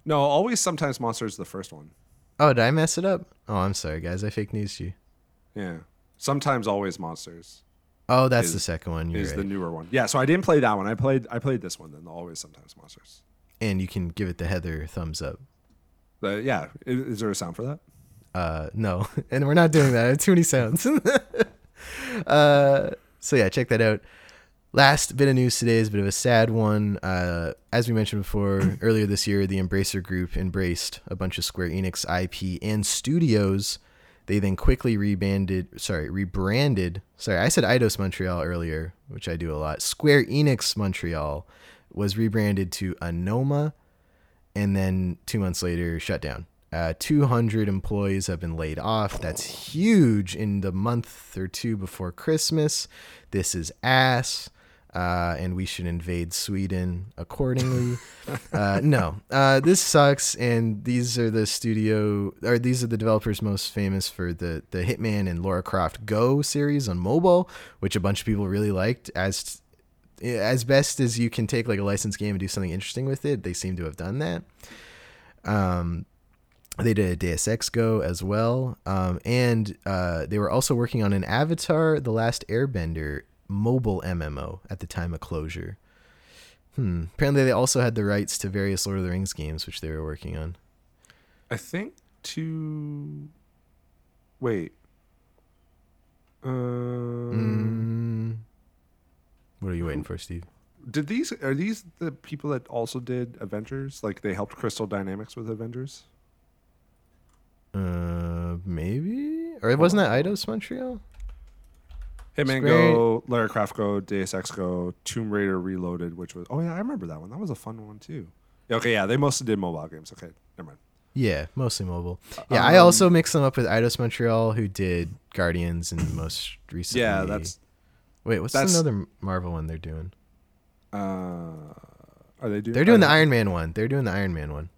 [0.05, 1.91] no, always sometimes monsters the first one.
[2.41, 3.35] Oh, did I mess it up?
[3.49, 4.25] Oh, I'm sorry, guys.
[4.25, 4.93] I fake news to you.
[5.55, 5.77] Yeah,
[6.17, 7.63] sometimes always monsters
[8.09, 9.11] Oh, that's Is- the second one.
[9.11, 9.39] You're is right.
[9.39, 9.89] the newer one.
[9.91, 10.87] Yeah, so I didn't play that one.
[10.87, 11.93] I played I played this one.
[11.93, 13.23] Then the always sometimes monsters.
[13.61, 15.41] and you can give it the Heather thumbs up.
[16.21, 17.79] But yeah, is, is there a sound for that?
[18.35, 20.21] Uh, no, and we're not doing that.
[20.21, 20.87] Too many sounds.
[22.27, 22.91] uh,
[23.23, 24.01] so yeah, check that out.
[24.73, 26.99] Last bit of news today is a bit of a sad one.
[27.03, 31.45] Uh, as we mentioned before, earlier this year, the Embracer Group embraced a bunch of
[31.45, 33.79] Square Enix IP and studios.
[34.27, 37.03] They then quickly rebanded, sorry, rebranded.
[37.17, 39.83] Sorry, I said Eidos Montreal earlier, which I do a lot.
[39.83, 41.47] Square Enix Montreal
[41.93, 43.73] was rebranded to Onoma,
[44.55, 46.47] and then two months later shut down.
[46.73, 49.21] Uh, 200 employees have been laid off.
[49.21, 52.89] That's huge in the month or two before Christmas.
[53.31, 54.49] This is ass.
[54.95, 57.97] uh, and we should invade Sweden accordingly.
[58.53, 63.41] uh, no, uh, this sucks, and these are the studio or these are the developers
[63.41, 67.49] most famous for the the Hitman and Lara Croft Go series on mobile,
[67.81, 69.63] which a bunch of people really liked as
[70.23, 73.25] as best as you can take like a licensed game and do something interesting with
[73.25, 73.43] it.
[73.45, 74.43] They seem to have done that.
[75.45, 76.05] Um,
[76.79, 81.03] they did a Deus Ex Go as well, um, and uh, they were also working
[81.03, 85.77] on an Avatar: The Last Airbender mobile MMO at the time of closure.
[86.77, 87.05] Hmm.
[87.15, 89.91] Apparently, they also had the rights to various Lord of the Rings games, which they
[89.91, 90.57] were working on.
[91.51, 93.29] I think to
[94.41, 94.73] wait.
[96.43, 98.37] Um, Mm.
[99.61, 100.45] What are you waiting for, Steve?
[100.91, 104.03] Did these are these the people that also did Avengers?
[104.03, 106.05] Like they helped Crystal Dynamics with Avengers?
[107.75, 111.01] Uh, maybe, or wasn't that Eidos Montreal?
[112.37, 116.61] Hitman Square- Go, Lara Croft Go, Deus Ex Go, Tomb Raider Reloaded, which was oh
[116.61, 117.31] yeah, I remember that one.
[117.31, 118.29] That was a fun one too.
[118.71, 120.13] Okay, yeah, they mostly did mobile games.
[120.13, 120.79] Okay, never mind.
[121.15, 122.19] Yeah, mostly mobile.
[122.51, 126.57] Yeah, I Um, also mixed them up with Eidos Montreal, who did Guardians and most
[126.71, 127.03] recently.
[127.03, 127.59] Yeah, that's
[128.25, 128.41] wait.
[128.41, 130.13] What's that's- another Marvel one they're doing?
[130.93, 130.97] uh,
[132.41, 132.75] are they doing?
[132.75, 133.73] They're doing the they- Iron Man one.
[133.73, 134.69] They're doing the Iron Man one.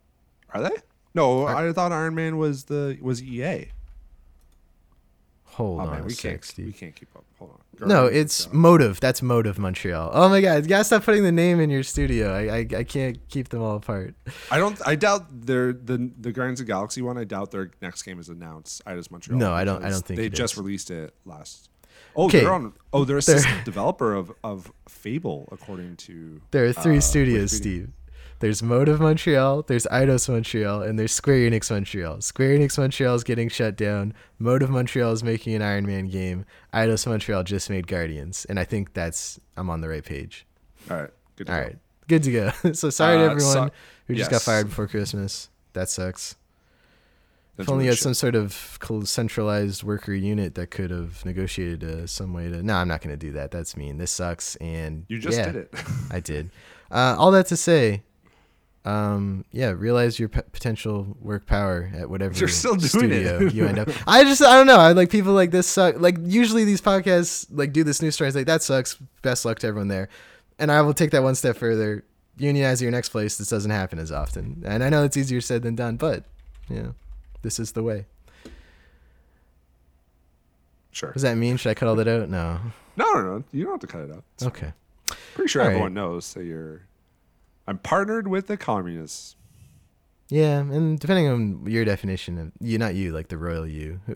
[0.50, 0.76] Are they?
[1.14, 3.68] No, I thought Iron Man was the was EA.
[5.44, 6.66] Hold oh on man, a we sec, can't Steve.
[6.66, 7.24] we can't keep up.
[7.38, 7.88] Hold on.
[7.88, 8.98] No, it's Motive.
[8.98, 10.10] That's Motive Montreal.
[10.12, 12.32] Oh my god, you gotta stop putting the name in your studio.
[12.34, 14.14] I I, I can't keep them all apart.
[14.50, 14.80] I don't.
[14.84, 17.16] I doubt their the the Guardians of the Galaxy one.
[17.18, 18.84] I doubt their next game is announced.
[18.84, 19.38] Eidos Montreal.
[19.38, 20.58] No, I don't- I don't think they just is.
[20.58, 21.68] released it last.
[22.16, 22.40] Oh, Okay.
[22.40, 22.72] they're on.
[22.92, 26.40] Oh, they're They're- developer of of Fable, according to.
[26.50, 27.52] There are three uh, studios.
[27.52, 27.90] Steve.
[28.44, 32.20] There's Motive Montreal, there's Eidos Montreal, and there's Square Enix Montreal.
[32.20, 34.12] Square Enix Montreal is getting shut down.
[34.38, 36.44] Motive Montreal is making an Iron Man game.
[36.74, 40.44] Eidos Montreal just made Guardians, and I think that's I'm on the right page.
[40.90, 41.10] All right.
[41.36, 41.46] Good.
[41.46, 41.64] To All go.
[41.68, 42.50] right, good to go.
[42.74, 43.70] so sorry to Uh, everyone so-
[44.08, 45.48] who just got fired before Christmas.
[45.72, 46.36] That sucks.
[47.56, 51.82] That's if only you had some sort of centralized worker unit that could have negotiated
[51.82, 52.62] uh, some way to.
[52.62, 53.52] No, I'm not going to do that.
[53.52, 53.96] That's mean.
[53.96, 54.56] This sucks.
[54.56, 55.06] And.
[55.08, 55.74] You just yeah, did it.
[56.10, 56.50] I did.
[56.90, 58.02] Uh, all that to say,
[58.84, 63.54] um, yeah, realize your p- potential work power at whatever You're still doing studio it.
[63.54, 63.88] you end up.
[64.06, 64.76] I just, I don't know.
[64.78, 65.98] I like people like this suck.
[65.98, 68.28] Like usually these podcasts like do this news story.
[68.28, 68.96] It's like that sucks.
[69.22, 70.08] Best luck to everyone there.
[70.58, 72.04] And I will take that one step further.
[72.36, 73.38] Unionize your next place.
[73.38, 74.62] This doesn't happen as often.
[74.66, 76.24] And I know it's easier said than done, but
[76.68, 76.94] you know,
[77.42, 78.06] this is the way.
[80.90, 81.08] Sure.
[81.08, 81.56] What does that mean?
[81.56, 82.28] Should I cut all that out?
[82.28, 82.60] No.
[82.96, 83.44] No, no, no.
[83.52, 84.22] You don't have to cut it out.
[84.34, 84.72] It's Okay.
[85.34, 85.72] Pretty sure All right.
[85.74, 86.82] everyone knows that you're.
[87.66, 89.36] I'm partnered with the communists.
[90.28, 94.14] Yeah, and depending on your definition of you, not you, like the royal you, uh,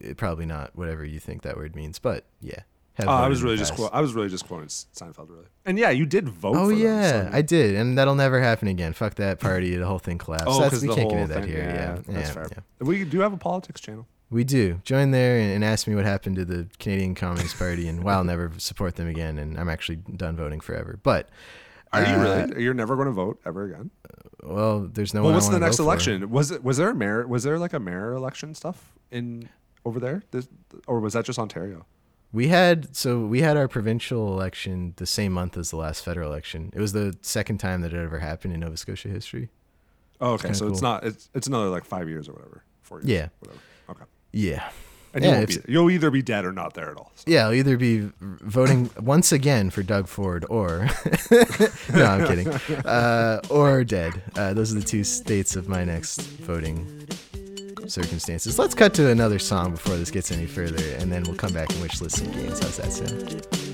[0.00, 2.60] it, probably not whatever you think that word means, but yeah.
[3.00, 5.46] Oh, I was really just quote, I was really just quoting Seinfeld, really.
[5.64, 6.56] And yeah, you did vote.
[6.56, 8.92] Oh for them, yeah, so- I did, and that'll never happen again.
[8.92, 9.76] Fuck that party.
[9.76, 10.46] The whole thing collapsed.
[10.48, 11.52] Oh, That's, we can't get into that thing.
[11.52, 11.58] here.
[11.60, 12.48] Yeah, Yeah, that's yeah, fair.
[12.50, 12.60] yeah.
[12.80, 14.06] We do have a politics channel.
[14.30, 14.80] We do.
[14.84, 18.14] Join there and, and ask me what happened to the Canadian Communist Party, and why
[18.14, 19.38] I'll never support them again.
[19.38, 20.98] And I'm actually done voting forever.
[21.00, 21.28] But
[21.92, 22.62] Are you uh, really?
[22.62, 23.90] You're never going to vote ever again?
[24.42, 25.22] Well, there's no.
[25.22, 25.88] well, what's the next vote for.
[25.88, 26.30] election?
[26.30, 26.62] Was it?
[26.62, 27.26] Was there a mayor?
[27.26, 29.48] Was there like a mayor election stuff in
[29.84, 30.22] over there?
[30.30, 30.48] This,
[30.86, 31.86] or was that just Ontario?
[32.32, 36.30] We had so we had our provincial election the same month as the last federal
[36.30, 36.70] election.
[36.74, 39.48] It was the second time that it ever happened in Nova Scotia history.
[40.20, 40.52] Oh, okay.
[40.52, 41.04] So it's not.
[41.04, 42.64] It's it's another like five years or whatever.
[42.82, 43.08] Four years.
[43.08, 43.28] Yeah.
[43.40, 43.60] Whatever.
[43.90, 44.04] Okay.
[44.32, 44.68] Yeah.
[45.14, 47.12] And Yeah, you you'll either be dead or not there at all.
[47.14, 47.24] So.
[47.26, 50.88] Yeah, I'll either be voting once again for Doug Ford or
[51.92, 52.48] no, I'm kidding,
[52.84, 54.22] uh, or dead.
[54.36, 57.06] Uh, those are the two states of my next voting
[57.86, 58.58] circumstances.
[58.58, 61.70] Let's cut to another song before this gets any further, and then we'll come back
[61.70, 62.60] and wish list some games.
[62.60, 63.67] How's that sound?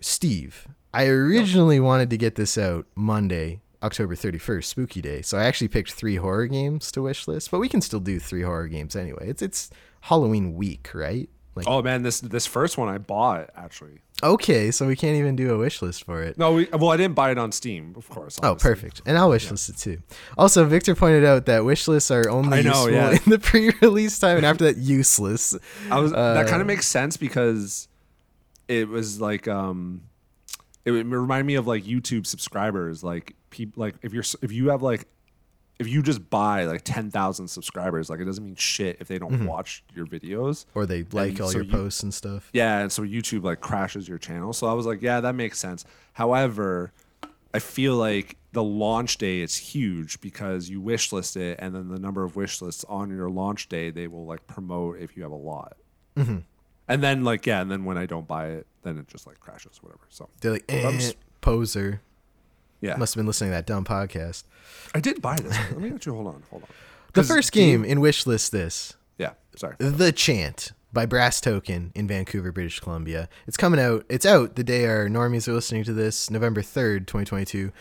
[0.00, 5.22] Steve, I originally wanted to get this out Monday, October 31st, Spooky Day.
[5.22, 8.18] So I actually picked three horror games to wish list, but we can still do
[8.18, 9.28] three horror games anyway.
[9.28, 9.70] It's it's
[10.02, 11.28] Halloween week, right?
[11.54, 13.98] Like Oh man, this this first one I bought actually.
[14.22, 16.38] okay, so we can't even do a wish list for it.
[16.38, 18.38] No, we, well I didn't buy it on Steam, of course.
[18.42, 19.02] Oh, perfect.
[19.06, 19.98] And I'll wish list it too.
[20.36, 23.10] Also, Victor pointed out that wish lists are only know, useful yeah.
[23.10, 25.56] in the pre-release time, and after that, useless.
[25.90, 27.87] I was that kind Uh, of makes sense because
[28.68, 30.02] it was like um
[30.84, 34.68] it would remind me of like YouTube subscribers like people like if you're if you
[34.70, 35.06] have like
[35.78, 39.30] if you just buy like 10,000 subscribers, like it doesn't mean shit if they don't
[39.32, 39.46] Mm-hmm.
[39.46, 40.64] watch your videos.
[40.74, 42.50] Or they like And all so your you- posts and stuff.
[42.52, 44.52] Yeah, and so YouTube like crashes your channel.
[44.52, 45.84] So I was like, yeah, that makes sense.
[46.14, 46.92] However,
[47.54, 51.88] I feel like the launch day is huge because you wish list it, and then
[51.90, 55.22] the number of wish lists on your launch day they will like promote if you
[55.22, 55.76] have a lot.
[56.16, 56.38] Mm-hmm.
[56.88, 59.38] And then like yeah, and then when I don't buy it, then it just like
[59.40, 60.00] crashes, whatever.
[60.08, 62.00] So They're like, eh, poser.
[62.80, 64.44] yeah, Must have been listening to that dumb podcast.
[64.94, 65.56] I did buy this.
[65.70, 66.68] Let me actually hold on, hold on.
[67.14, 69.74] The first do you- game in wishlist this yeah, sorry.
[69.78, 73.28] The Chant by Brass Token in Vancouver, British Columbia.
[73.46, 74.04] It's coming out.
[74.08, 77.72] It's out the day our normies are listening to this, November 3rd, 2022.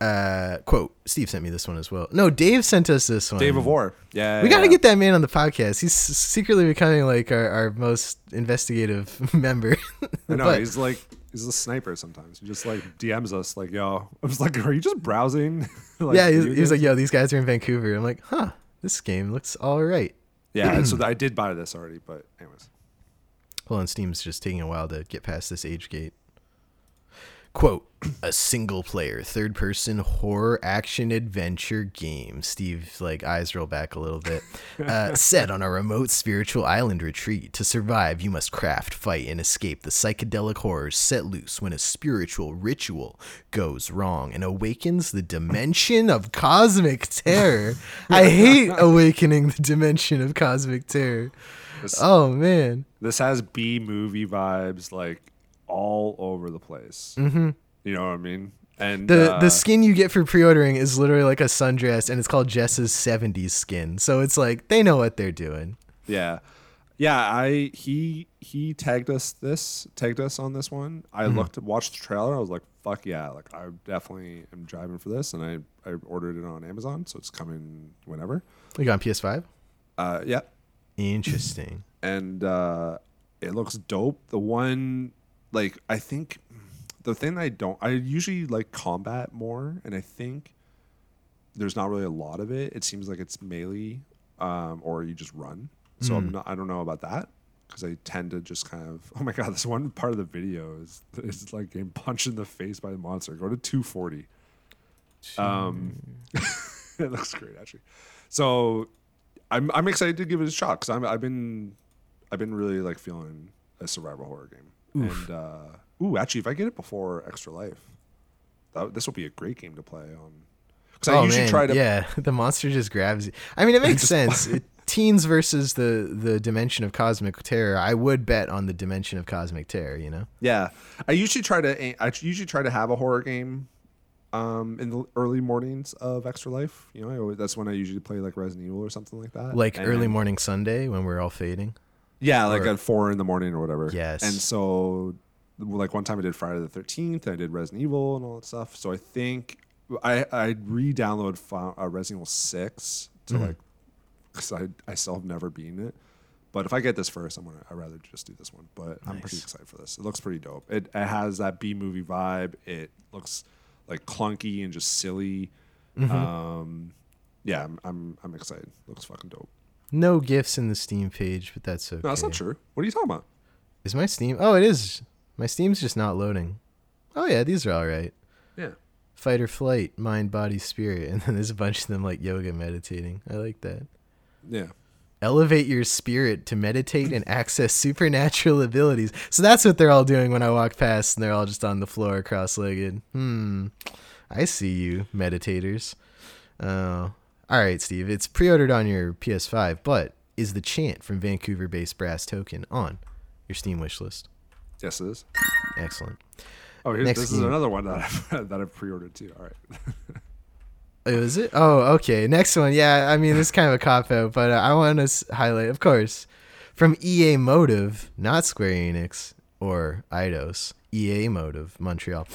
[0.00, 2.08] Uh, quote, Steve sent me this one as well.
[2.10, 3.38] No, Dave sent us this one.
[3.38, 3.92] Dave of War.
[4.12, 4.68] Yeah, We got to yeah.
[4.70, 5.80] get that man on the podcast.
[5.80, 9.76] He's secretly becoming like our, our most investigative member.
[10.28, 10.98] I know But- he's like
[11.32, 12.40] he's a sniper sometimes.
[12.40, 15.68] He just like DMs us like, "Yo," I was like, "Are you just browsing?"
[16.00, 17.94] like, yeah, he was, he was like, yo, these guys are in Vancouver.
[17.94, 20.14] I'm like, huh, this game looks all right.
[20.54, 22.70] "Yeah." so I did buy this already, but anyways,
[23.68, 26.14] Well, and Steam's just taking a while to get past this age gate.
[27.52, 27.86] Quote,
[28.22, 32.42] a single player, third person horror action adventure game.
[32.42, 34.42] Steve's like eyes roll back a little bit.
[34.82, 37.52] Uh, set on a remote spiritual island retreat.
[37.54, 41.78] To survive, you must craft, fight, and escape the psychedelic horrors set loose when a
[41.78, 43.18] spiritual ritual
[43.50, 47.74] goes wrong and awakens the dimension of cosmic terror.
[48.08, 51.32] I hate awakening the dimension of cosmic terror.
[51.82, 52.86] this, Oh man.
[53.02, 55.20] this has B movie vibes like
[55.70, 57.14] all over the place.
[57.18, 57.50] Mm-hmm.
[57.84, 58.52] You know what I mean?
[58.78, 62.18] And The uh, the skin you get for pre-ordering is literally like a sundress, and
[62.18, 63.98] it's called Jess's '70s skin.
[63.98, 65.76] So it's like they know what they're doing.
[66.06, 66.38] yeah,
[66.96, 67.18] yeah.
[67.18, 71.04] I he he tagged us this tagged us on this one.
[71.12, 71.36] I Mm-hmm.
[71.38, 72.34] looked watched the trailer.
[72.34, 75.94] I was like, "Fuck yeah!" Like I definitely am driving for this, and I I
[76.06, 78.42] ordered it on Amazon, so it's coming whenever.
[78.78, 79.44] You got on PS5.
[79.98, 80.40] Uh, yeah,
[80.96, 81.84] Interesting.
[82.02, 82.96] and uh,
[83.42, 84.20] it looks dope.
[84.28, 85.12] The one,
[85.52, 86.38] like, I think
[87.02, 90.54] the thing I don't, I usually like combat more, and I think
[91.56, 92.72] there's not really a lot of it.
[92.74, 94.00] It seems like it's melee,
[94.38, 95.68] um, or you just run.
[96.02, 97.28] So I'm not, I don't know about that
[97.66, 99.12] because I tend to just kind of.
[99.20, 102.36] Oh my god, this one part of the video is is like getting punched in
[102.36, 103.32] the face by the monster.
[103.34, 104.26] Go to 240.
[105.36, 105.96] Um,
[106.98, 107.80] it looks great actually.
[108.30, 108.88] So
[109.50, 111.76] I'm I'm excited to give it a shot because I'm I've been
[112.32, 114.72] I've been really like feeling a survival horror game.
[114.94, 115.58] And uh,
[116.02, 117.80] ooh, actually, if I get it before Extra Life,
[118.74, 120.32] that, this will be a great game to play on.
[120.92, 122.06] Because I oh usually man, try to yeah.
[122.16, 123.32] The monster just grabs you.
[123.56, 124.46] I mean, it makes sense.
[124.46, 127.78] It, teens versus the the dimension of cosmic terror.
[127.78, 129.96] I would bet on the dimension of cosmic terror.
[129.96, 130.26] You know.
[130.40, 130.70] Yeah,
[131.08, 132.02] I usually try to.
[132.02, 133.68] I usually try to have a horror game,
[134.32, 136.88] um, in the early mornings of Extra Life.
[136.92, 139.32] You know, I always, that's when I usually play like Resident Evil or something like
[139.32, 139.56] that.
[139.56, 141.74] Like And- early morning Sunday when we're all fading.
[142.20, 143.90] Yeah, like or- at four in the morning or whatever.
[143.92, 144.22] Yes.
[144.22, 145.14] And so,
[145.58, 147.26] like one time I did Friday the Thirteenth.
[147.28, 148.76] I did Resident Evil and all that stuff.
[148.76, 149.58] So I think
[150.02, 151.38] I I re-download
[151.78, 153.44] uh, Resident Evil Six to Mm-hmm.
[153.44, 153.56] like
[154.32, 155.94] because I I still have never beaten it.
[156.52, 158.68] But if I get this first, I'm gonna I'd rather just do this one.
[158.74, 159.98] But I'm pretty excited for this.
[159.98, 160.70] It looks pretty dope.
[160.70, 162.54] It it has that B movie vibe.
[162.66, 163.44] It looks
[163.88, 165.50] like clunky and just silly.
[165.98, 166.10] Mm-hmm.
[166.14, 166.92] Um,
[167.44, 168.70] yeah, I'm, I'm I'm excited.
[168.86, 169.48] looks fucking dope.
[169.92, 172.00] No gifts in the Steam page, but that's okay.
[172.02, 172.56] No, that's not true.
[172.74, 173.24] What are you talking about?
[173.84, 174.36] Is my Steam?
[174.38, 175.02] Oh, it is.
[175.36, 176.60] My Steam's just not loading.
[177.16, 178.12] Oh yeah, these are all right.
[178.56, 178.72] Yeah.
[179.14, 182.52] Fight or flight, mind, body, spirit, and then there's a bunch of them like yoga
[182.52, 183.22] meditating.
[183.28, 183.86] I like that.
[184.48, 184.68] Yeah.
[185.22, 189.12] Elevate your spirit to meditate and access supernatural abilities.
[189.28, 191.80] So that's what they're all doing when I walk past, and they're all just on
[191.80, 193.02] the floor, cross-legged.
[193.12, 193.66] Hmm.
[194.30, 195.94] I see you, meditators.
[196.58, 197.12] Oh.
[197.50, 198.08] All right, Steve.
[198.08, 202.98] It's pre-ordered on your PS5, but is the chant from Vancouver-based Brass Token on
[203.48, 204.28] your Steam wish list?
[204.82, 205.24] Yes, it is.
[205.76, 206.18] Excellent.
[206.84, 209.32] Oh, here's, Next this is another one that I've, that I've pre-ordered too.
[209.38, 209.78] All right.
[211.06, 211.50] Oh, is it?
[211.52, 212.26] Oh, okay.
[212.26, 212.72] Next one.
[212.72, 215.04] Yeah, I mean, this is kind of a cop out, but uh, I want to
[215.04, 216.26] s- highlight, of course,
[216.74, 220.72] from EA Motive, not Square Enix or Eidos.
[220.92, 222.26] EA Motive, of Montreal.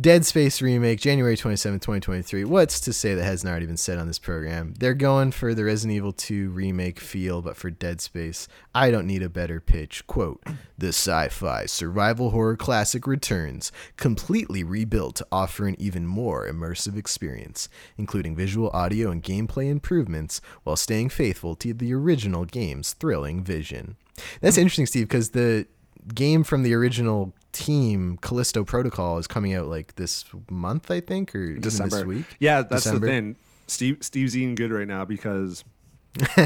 [0.00, 2.44] Dead Space remake, January 27, 2023.
[2.44, 4.74] What's to say that hasn't already been said on this program?
[4.78, 8.48] They're going for the Resident Evil 2 remake feel, but for Dead Space.
[8.74, 10.06] I don't need a better pitch.
[10.06, 10.42] Quote
[10.78, 16.96] The sci fi survival horror classic returns, completely rebuilt to offer an even more immersive
[16.96, 23.42] experience, including visual, audio, and gameplay improvements while staying faithful to the original game's thrilling
[23.42, 23.96] vision.
[24.40, 25.66] That's interesting, Steve, because the
[26.12, 31.34] game from the original team, Callisto Protocol, is coming out like this month, I think,
[31.34, 31.96] or December.
[31.96, 32.26] this week.
[32.38, 33.06] Yeah, that's December.
[33.06, 33.36] the thing.
[33.66, 35.64] Steve Steve's eating good right now because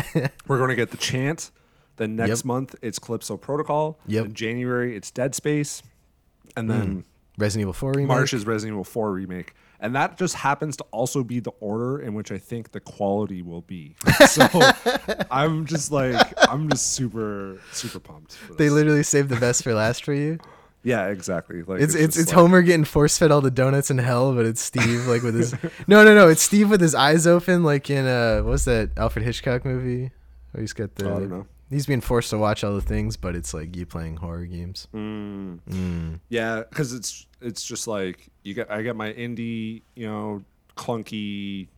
[0.46, 1.50] we're going to get the chant.
[1.96, 2.44] Then next Yep.
[2.44, 3.98] month it's Calypso Protocol.
[4.06, 4.26] Yep.
[4.26, 5.82] In January it's Dead Space,
[6.56, 6.78] and hmm.
[6.78, 7.04] then
[7.38, 8.08] Resident Evil 4 remake.
[8.08, 9.54] March is Resident Evil 4 remake.
[9.80, 13.42] And that just happens to also be the order in which I think the quality
[13.42, 13.94] will be.
[14.26, 14.46] So
[15.30, 18.32] I'm just like I'm just super super pumped.
[18.34, 20.38] For They literally saved the best for last for you.
[20.82, 21.62] yeah, exactly.
[21.62, 24.34] Like It's it's just it's like- Homer getting force fed all the donuts in hell,
[24.34, 25.52] but it's Steve like with his
[25.86, 29.24] no no no it's Steve with his eyes open like in uh what's that Alfred
[29.24, 30.10] Hitchcock movie?
[30.56, 31.46] Oh, he's got the Oh, I don't know.
[31.70, 34.88] He's being forced to watch all the things, but it's like you playing horror games.
[34.94, 35.60] Mm.
[35.68, 36.20] Mm.
[36.30, 40.42] Yeah, because it's it's just like you get I got my indie, you know,
[40.76, 41.68] clunky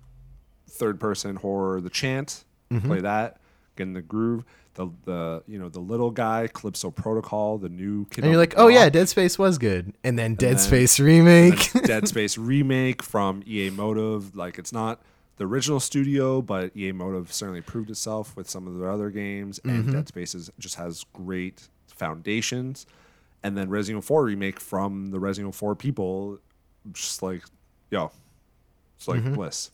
[0.68, 2.86] third person horror, the chant, Mm-hmm.
[2.86, 3.38] play that,
[3.74, 4.44] get in the groove.
[4.74, 8.22] The the you know the little guy Callisto Protocol, the new kid.
[8.22, 11.72] And you're like, oh yeah, Dead Space was good, and then Dead then- Space remake.
[11.82, 14.36] Dead Space remake from EA Motive.
[14.36, 15.02] Like it's not
[15.40, 19.58] the original studio, but EA Motive certainly proved itself with some of their other games,
[19.60, 19.70] mm-hmm.
[19.70, 22.84] and Dead Spaces just has great foundations.
[23.42, 26.40] And then Resident Evil 4 remake from the Resident Evil 4 people,
[26.92, 27.42] just like,
[27.90, 28.12] yo,
[28.98, 29.32] it's like mm-hmm.
[29.32, 29.70] bliss.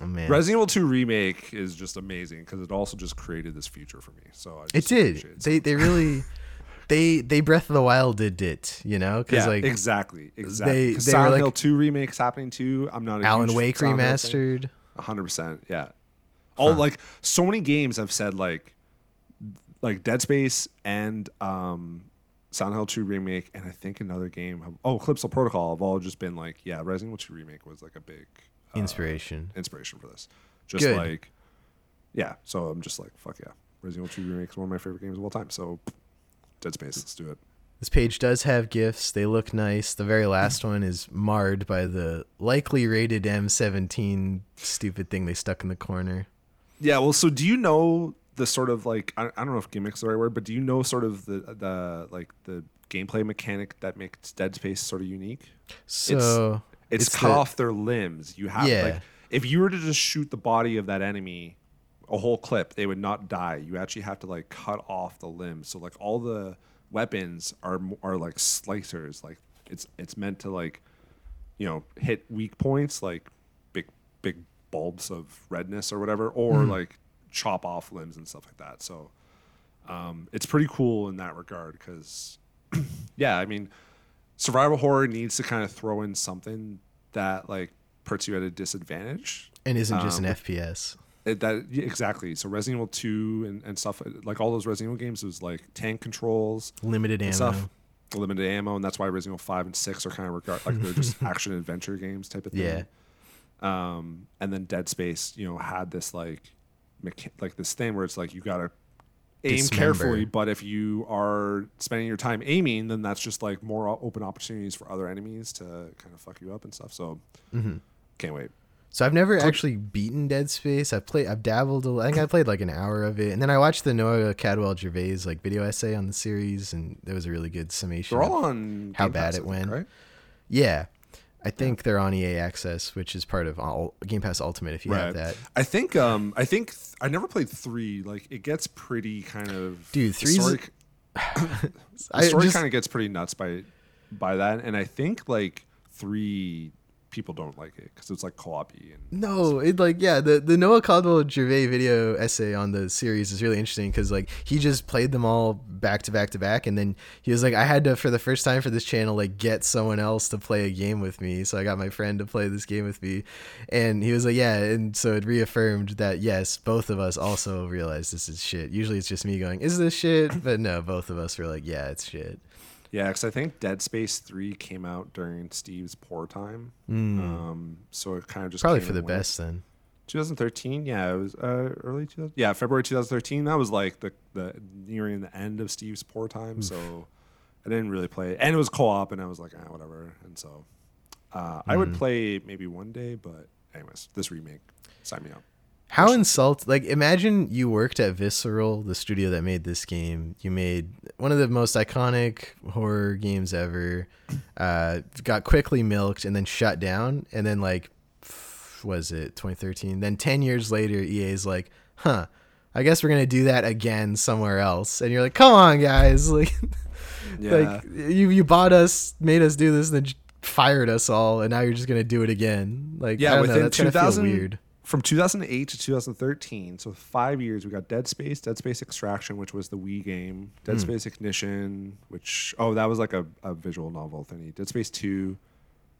[0.00, 0.30] Oh, man.
[0.30, 4.12] Resident Evil 2 remake is just amazing because it also just created this future for
[4.12, 4.22] me.
[4.30, 5.40] So it did.
[5.42, 6.22] They they really
[6.88, 8.80] they they Breath of the Wild did it.
[8.84, 10.72] You know, because yeah, like exactly exactly.
[10.72, 12.88] They, they Silent like, Hill 2 remakes happening too.
[12.92, 14.60] I'm not a Alan Wake remastered.
[14.60, 14.70] Thing.
[14.98, 15.60] 100%.
[15.68, 15.88] Yeah.
[16.56, 16.78] All huh.
[16.78, 18.74] like so many games I've said like
[19.82, 22.04] like Dead Space and um
[22.50, 26.18] Silent Hill 2 remake and I think another game oh Callisto Protocol have all just
[26.18, 28.26] been like yeah Resident Evil 2 remake was like a big
[28.74, 30.28] uh, inspiration inspiration for this
[30.68, 30.96] just Good.
[30.96, 31.32] like
[32.12, 33.52] yeah so I'm just like fuck yeah
[33.82, 35.80] Resident Evil 2 remake is one of my favorite games of all time so
[36.60, 37.38] Dead Space let's do it
[37.84, 39.10] this page does have gifts.
[39.10, 39.92] They look nice.
[39.92, 45.62] The very last one is marred by the likely rated M17 stupid thing they stuck
[45.62, 46.26] in the corner.
[46.80, 49.70] Yeah, well, so do you know the sort of like I, I don't know if
[49.70, 53.22] gimmick's the right word, but do you know sort of the the like the gameplay
[53.22, 55.42] mechanic that makes Dead Space sort of unique?
[55.84, 58.38] So It's, It's cut the- off their limbs.
[58.38, 58.82] You have Yeah.
[58.82, 61.58] like if you were to just shoot the body of that enemy
[62.08, 63.56] a whole clip, they would not die.
[63.56, 65.68] You actually have to like cut off the limbs.
[65.68, 66.56] So like all the
[66.94, 69.22] weapons are are like slicers.
[69.22, 70.80] Like it's it's meant to like
[71.58, 73.28] you know hit weak points like
[73.74, 73.86] big
[74.22, 74.36] big
[74.70, 76.98] bulbs of redness or whatever, or like
[77.30, 78.82] chop off limbs and stuff like that.
[78.82, 79.10] So
[79.88, 82.38] um, it's pretty cool in that regard because
[83.16, 83.68] yeah, I mean
[84.36, 86.78] survival horror needs to kind of throw in something
[87.12, 87.72] that like
[88.04, 89.50] puts you at a disadvantage.
[89.66, 90.96] and isn't just um, an FPS.
[91.24, 92.34] It, that exactly.
[92.34, 95.62] So Resident Evil Two and, and stuff like all those Resident Evil games was like
[95.72, 97.26] tank controls Limited ammo.
[97.28, 97.68] and stuff,
[98.14, 100.80] limited ammo, and that's why Resident Evil Five and Six are kind of regard like
[100.80, 102.60] they're just action adventure games type of thing.
[102.62, 102.82] Yeah.
[103.60, 106.42] Um, and then Dead Space, you know, had this like,
[107.02, 108.70] mecha- like this thing where it's like you gotta
[109.44, 109.76] aim Dismember.
[109.94, 114.22] carefully, but if you are spending your time aiming, then that's just like more open
[114.22, 116.92] opportunities for other enemies to kind of fuck you up and stuff.
[116.92, 117.18] So,
[117.54, 117.76] Mm-hmm.
[118.18, 118.50] can't wait.
[118.94, 120.92] So I've never actually beaten Dead Space.
[120.92, 121.84] I've played, I've dabbled.
[121.84, 123.92] a- I think I played like an hour of it, and then I watched the
[123.92, 127.72] Noah Caldwell Gervais like video essay on the series, and there was a really good
[127.72, 128.16] summation.
[128.16, 129.68] They're all on how Game bad Pass, it went.
[129.68, 129.86] right?
[130.48, 130.86] Yeah,
[131.44, 134.74] I think they're on EA Access, which is part of all, Game Pass Ultimate.
[134.74, 138.04] If you have that, I think um I think th- I never played three.
[138.04, 140.34] Like it gets pretty kind of Dude, Three.
[140.34, 140.60] story,
[141.16, 143.64] the story kind of gets pretty nuts by
[144.12, 146.70] by that, and I think like three
[147.14, 150.56] people don't like it because it's like co-op-y and No, it like yeah, the the
[150.56, 154.88] Noah Caldwell Gervais video essay on the series is really interesting because like he just
[154.88, 157.84] played them all back to back to back, and then he was like, I had
[157.84, 160.70] to for the first time for this channel like get someone else to play a
[160.70, 163.22] game with me, so I got my friend to play this game with me,
[163.68, 167.66] and he was like, yeah, and so it reaffirmed that yes, both of us also
[167.68, 168.72] realized this is shit.
[168.72, 170.42] Usually it's just me going, is this shit?
[170.42, 172.40] But no, both of us were like, yeah, it's shit.
[172.94, 178.14] Yeah, because I think Dead Space three came out during Steve's poor time, um, so
[178.14, 178.66] it kind of just Hmm.
[178.68, 179.18] Probably for the went.
[179.18, 179.64] best then.
[180.06, 182.32] 2013, yeah, it was uh, early 2000.
[182.36, 183.44] Yeah, February 2013.
[183.46, 184.54] That was like the the
[184.86, 187.08] nearing the end of Steve's poor time, so
[187.66, 190.12] I didn't really play it, and it was co-op, and I was like, ah, whatever.
[190.24, 190.64] And so
[191.32, 194.60] uh, I would play maybe one day, but anyways, this remake,
[195.02, 195.42] sign me up.
[195.88, 200.34] How insult like imagine you worked at Visceral, the studio that made this game.
[200.40, 204.08] You made one of the most iconic horror games ever.
[204.56, 207.26] Uh, got quickly milked and then shut down.
[207.32, 207.90] And then like,
[208.82, 210.00] was it 2013?
[210.00, 212.26] Then 10 years later, EA's like, huh,
[212.74, 215.00] I guess we're gonna do that again somewhere else.
[215.00, 216.52] And you're like, come on, guys, like,
[217.38, 220.12] Yeah, like you you bought us, made us do this, and then
[220.42, 222.96] fired us all, and now you're just gonna do it again.
[222.98, 223.34] Like, I yeah.
[223.36, 224.58] know, Within feel 2000, weird.
[224.84, 229.52] From 2008 to 2013, so five years, we got Dead Space, Dead Space Extraction, which
[229.54, 233.90] was the Wii game, Dead Space Ignition, which oh that was like a, a visual
[233.90, 235.36] novel thingy, Dead Space 2,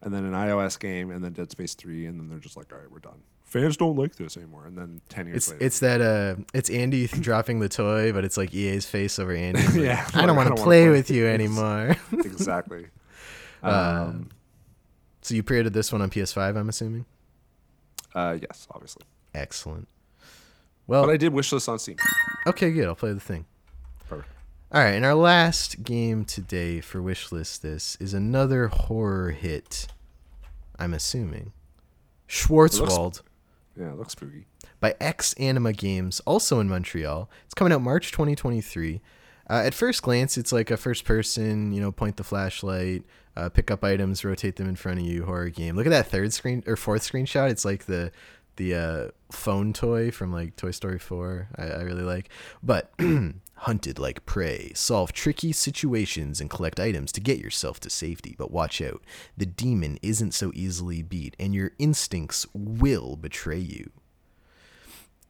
[0.03, 2.70] and then an iOS game, and then Dead Space 3, and then they're just like,
[2.72, 3.22] all right, we're done.
[3.45, 6.68] Fans don't like this anymore, and then 10 years It's later, it's that uh it's
[6.70, 9.61] Andy dropping the toy, but it's like EA's face over Andy.
[9.62, 11.97] It's like, Yeah, I don't want to play with you anymore.
[12.12, 12.87] exactly.
[13.62, 14.28] Uh, Um,
[15.22, 17.07] so you pre-ordered this one on PS5, I'm assuming.
[18.15, 19.05] Uh, yes, obviously,
[19.35, 19.89] Excellent.
[20.87, 21.97] Well, but I did wish list on Steam.
[22.47, 22.87] okay, good.
[22.87, 23.47] I'll play the thing.
[24.09, 24.29] Perfect.
[24.73, 29.87] All right, and our last game today for wishlist this is another horror hit.
[30.79, 31.53] I'm assuming
[32.29, 33.23] Schwarzwald
[33.79, 34.47] Yeah, it looks spooky.
[34.81, 37.31] by X Anima Games, also in Montreal.
[37.45, 39.01] It's coming out March 2023.
[39.49, 43.05] Uh, at first glance, it's like a first person, you know, point the flashlight,
[43.37, 45.76] uh, pick up items, rotate them in front of you horror game.
[45.76, 47.51] Look at that third screen or fourth screenshot.
[47.51, 48.12] It's like the
[48.57, 51.49] the uh, phone toy from like Toy Story 4.
[51.57, 52.28] I, I really like.
[52.62, 52.93] But
[53.57, 58.35] hunted like prey, solve tricky situations and collect items to get yourself to safety.
[58.39, 59.03] But watch out,
[59.37, 63.91] the demon isn't so easily beat, and your instincts will betray you.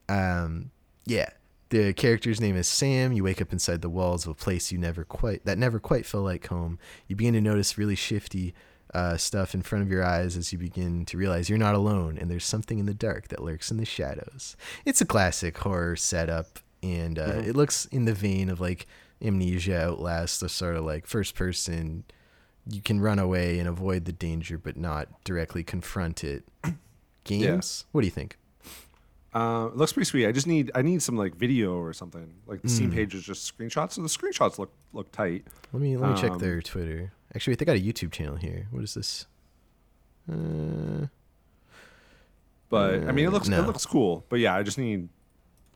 [0.09, 0.71] Um,
[1.07, 1.31] yeah.
[1.71, 3.13] The character's name is Sam.
[3.13, 6.07] You wake up inside the walls of a place you never quite that never quite
[6.07, 6.79] felt like home.
[7.09, 8.55] You begin to notice really shifty
[8.93, 12.17] uh, stuff in front of your eyes as you begin to realize you're not alone
[12.17, 14.57] and there's something in the dark that lurks in the shadows.
[14.85, 18.87] It's a classic horror setup, and uh, it looks in the vein of like
[19.23, 22.05] Amnesia, Outlast, the sort of like first person.
[22.71, 26.45] You can run away and avoid the danger, but not directly confront it.
[27.25, 27.85] Games.
[27.93, 28.39] What do you think?
[29.35, 30.27] Uh, it looks pretty sweet.
[30.29, 32.35] I just need I need some like video or something.
[32.47, 32.75] Like the Hmm.
[32.75, 35.45] Steam page is just screenshots, so the screenshots look look tight.
[35.73, 37.13] Let me let me check Um, their Twitter.
[37.35, 38.69] Actually, they got a YouTube channel here.
[38.71, 39.27] What is this?
[40.31, 41.07] Uh,
[42.69, 43.61] But I mean, it looks no.
[43.63, 44.25] it looks cool.
[44.29, 45.09] But yeah, I just need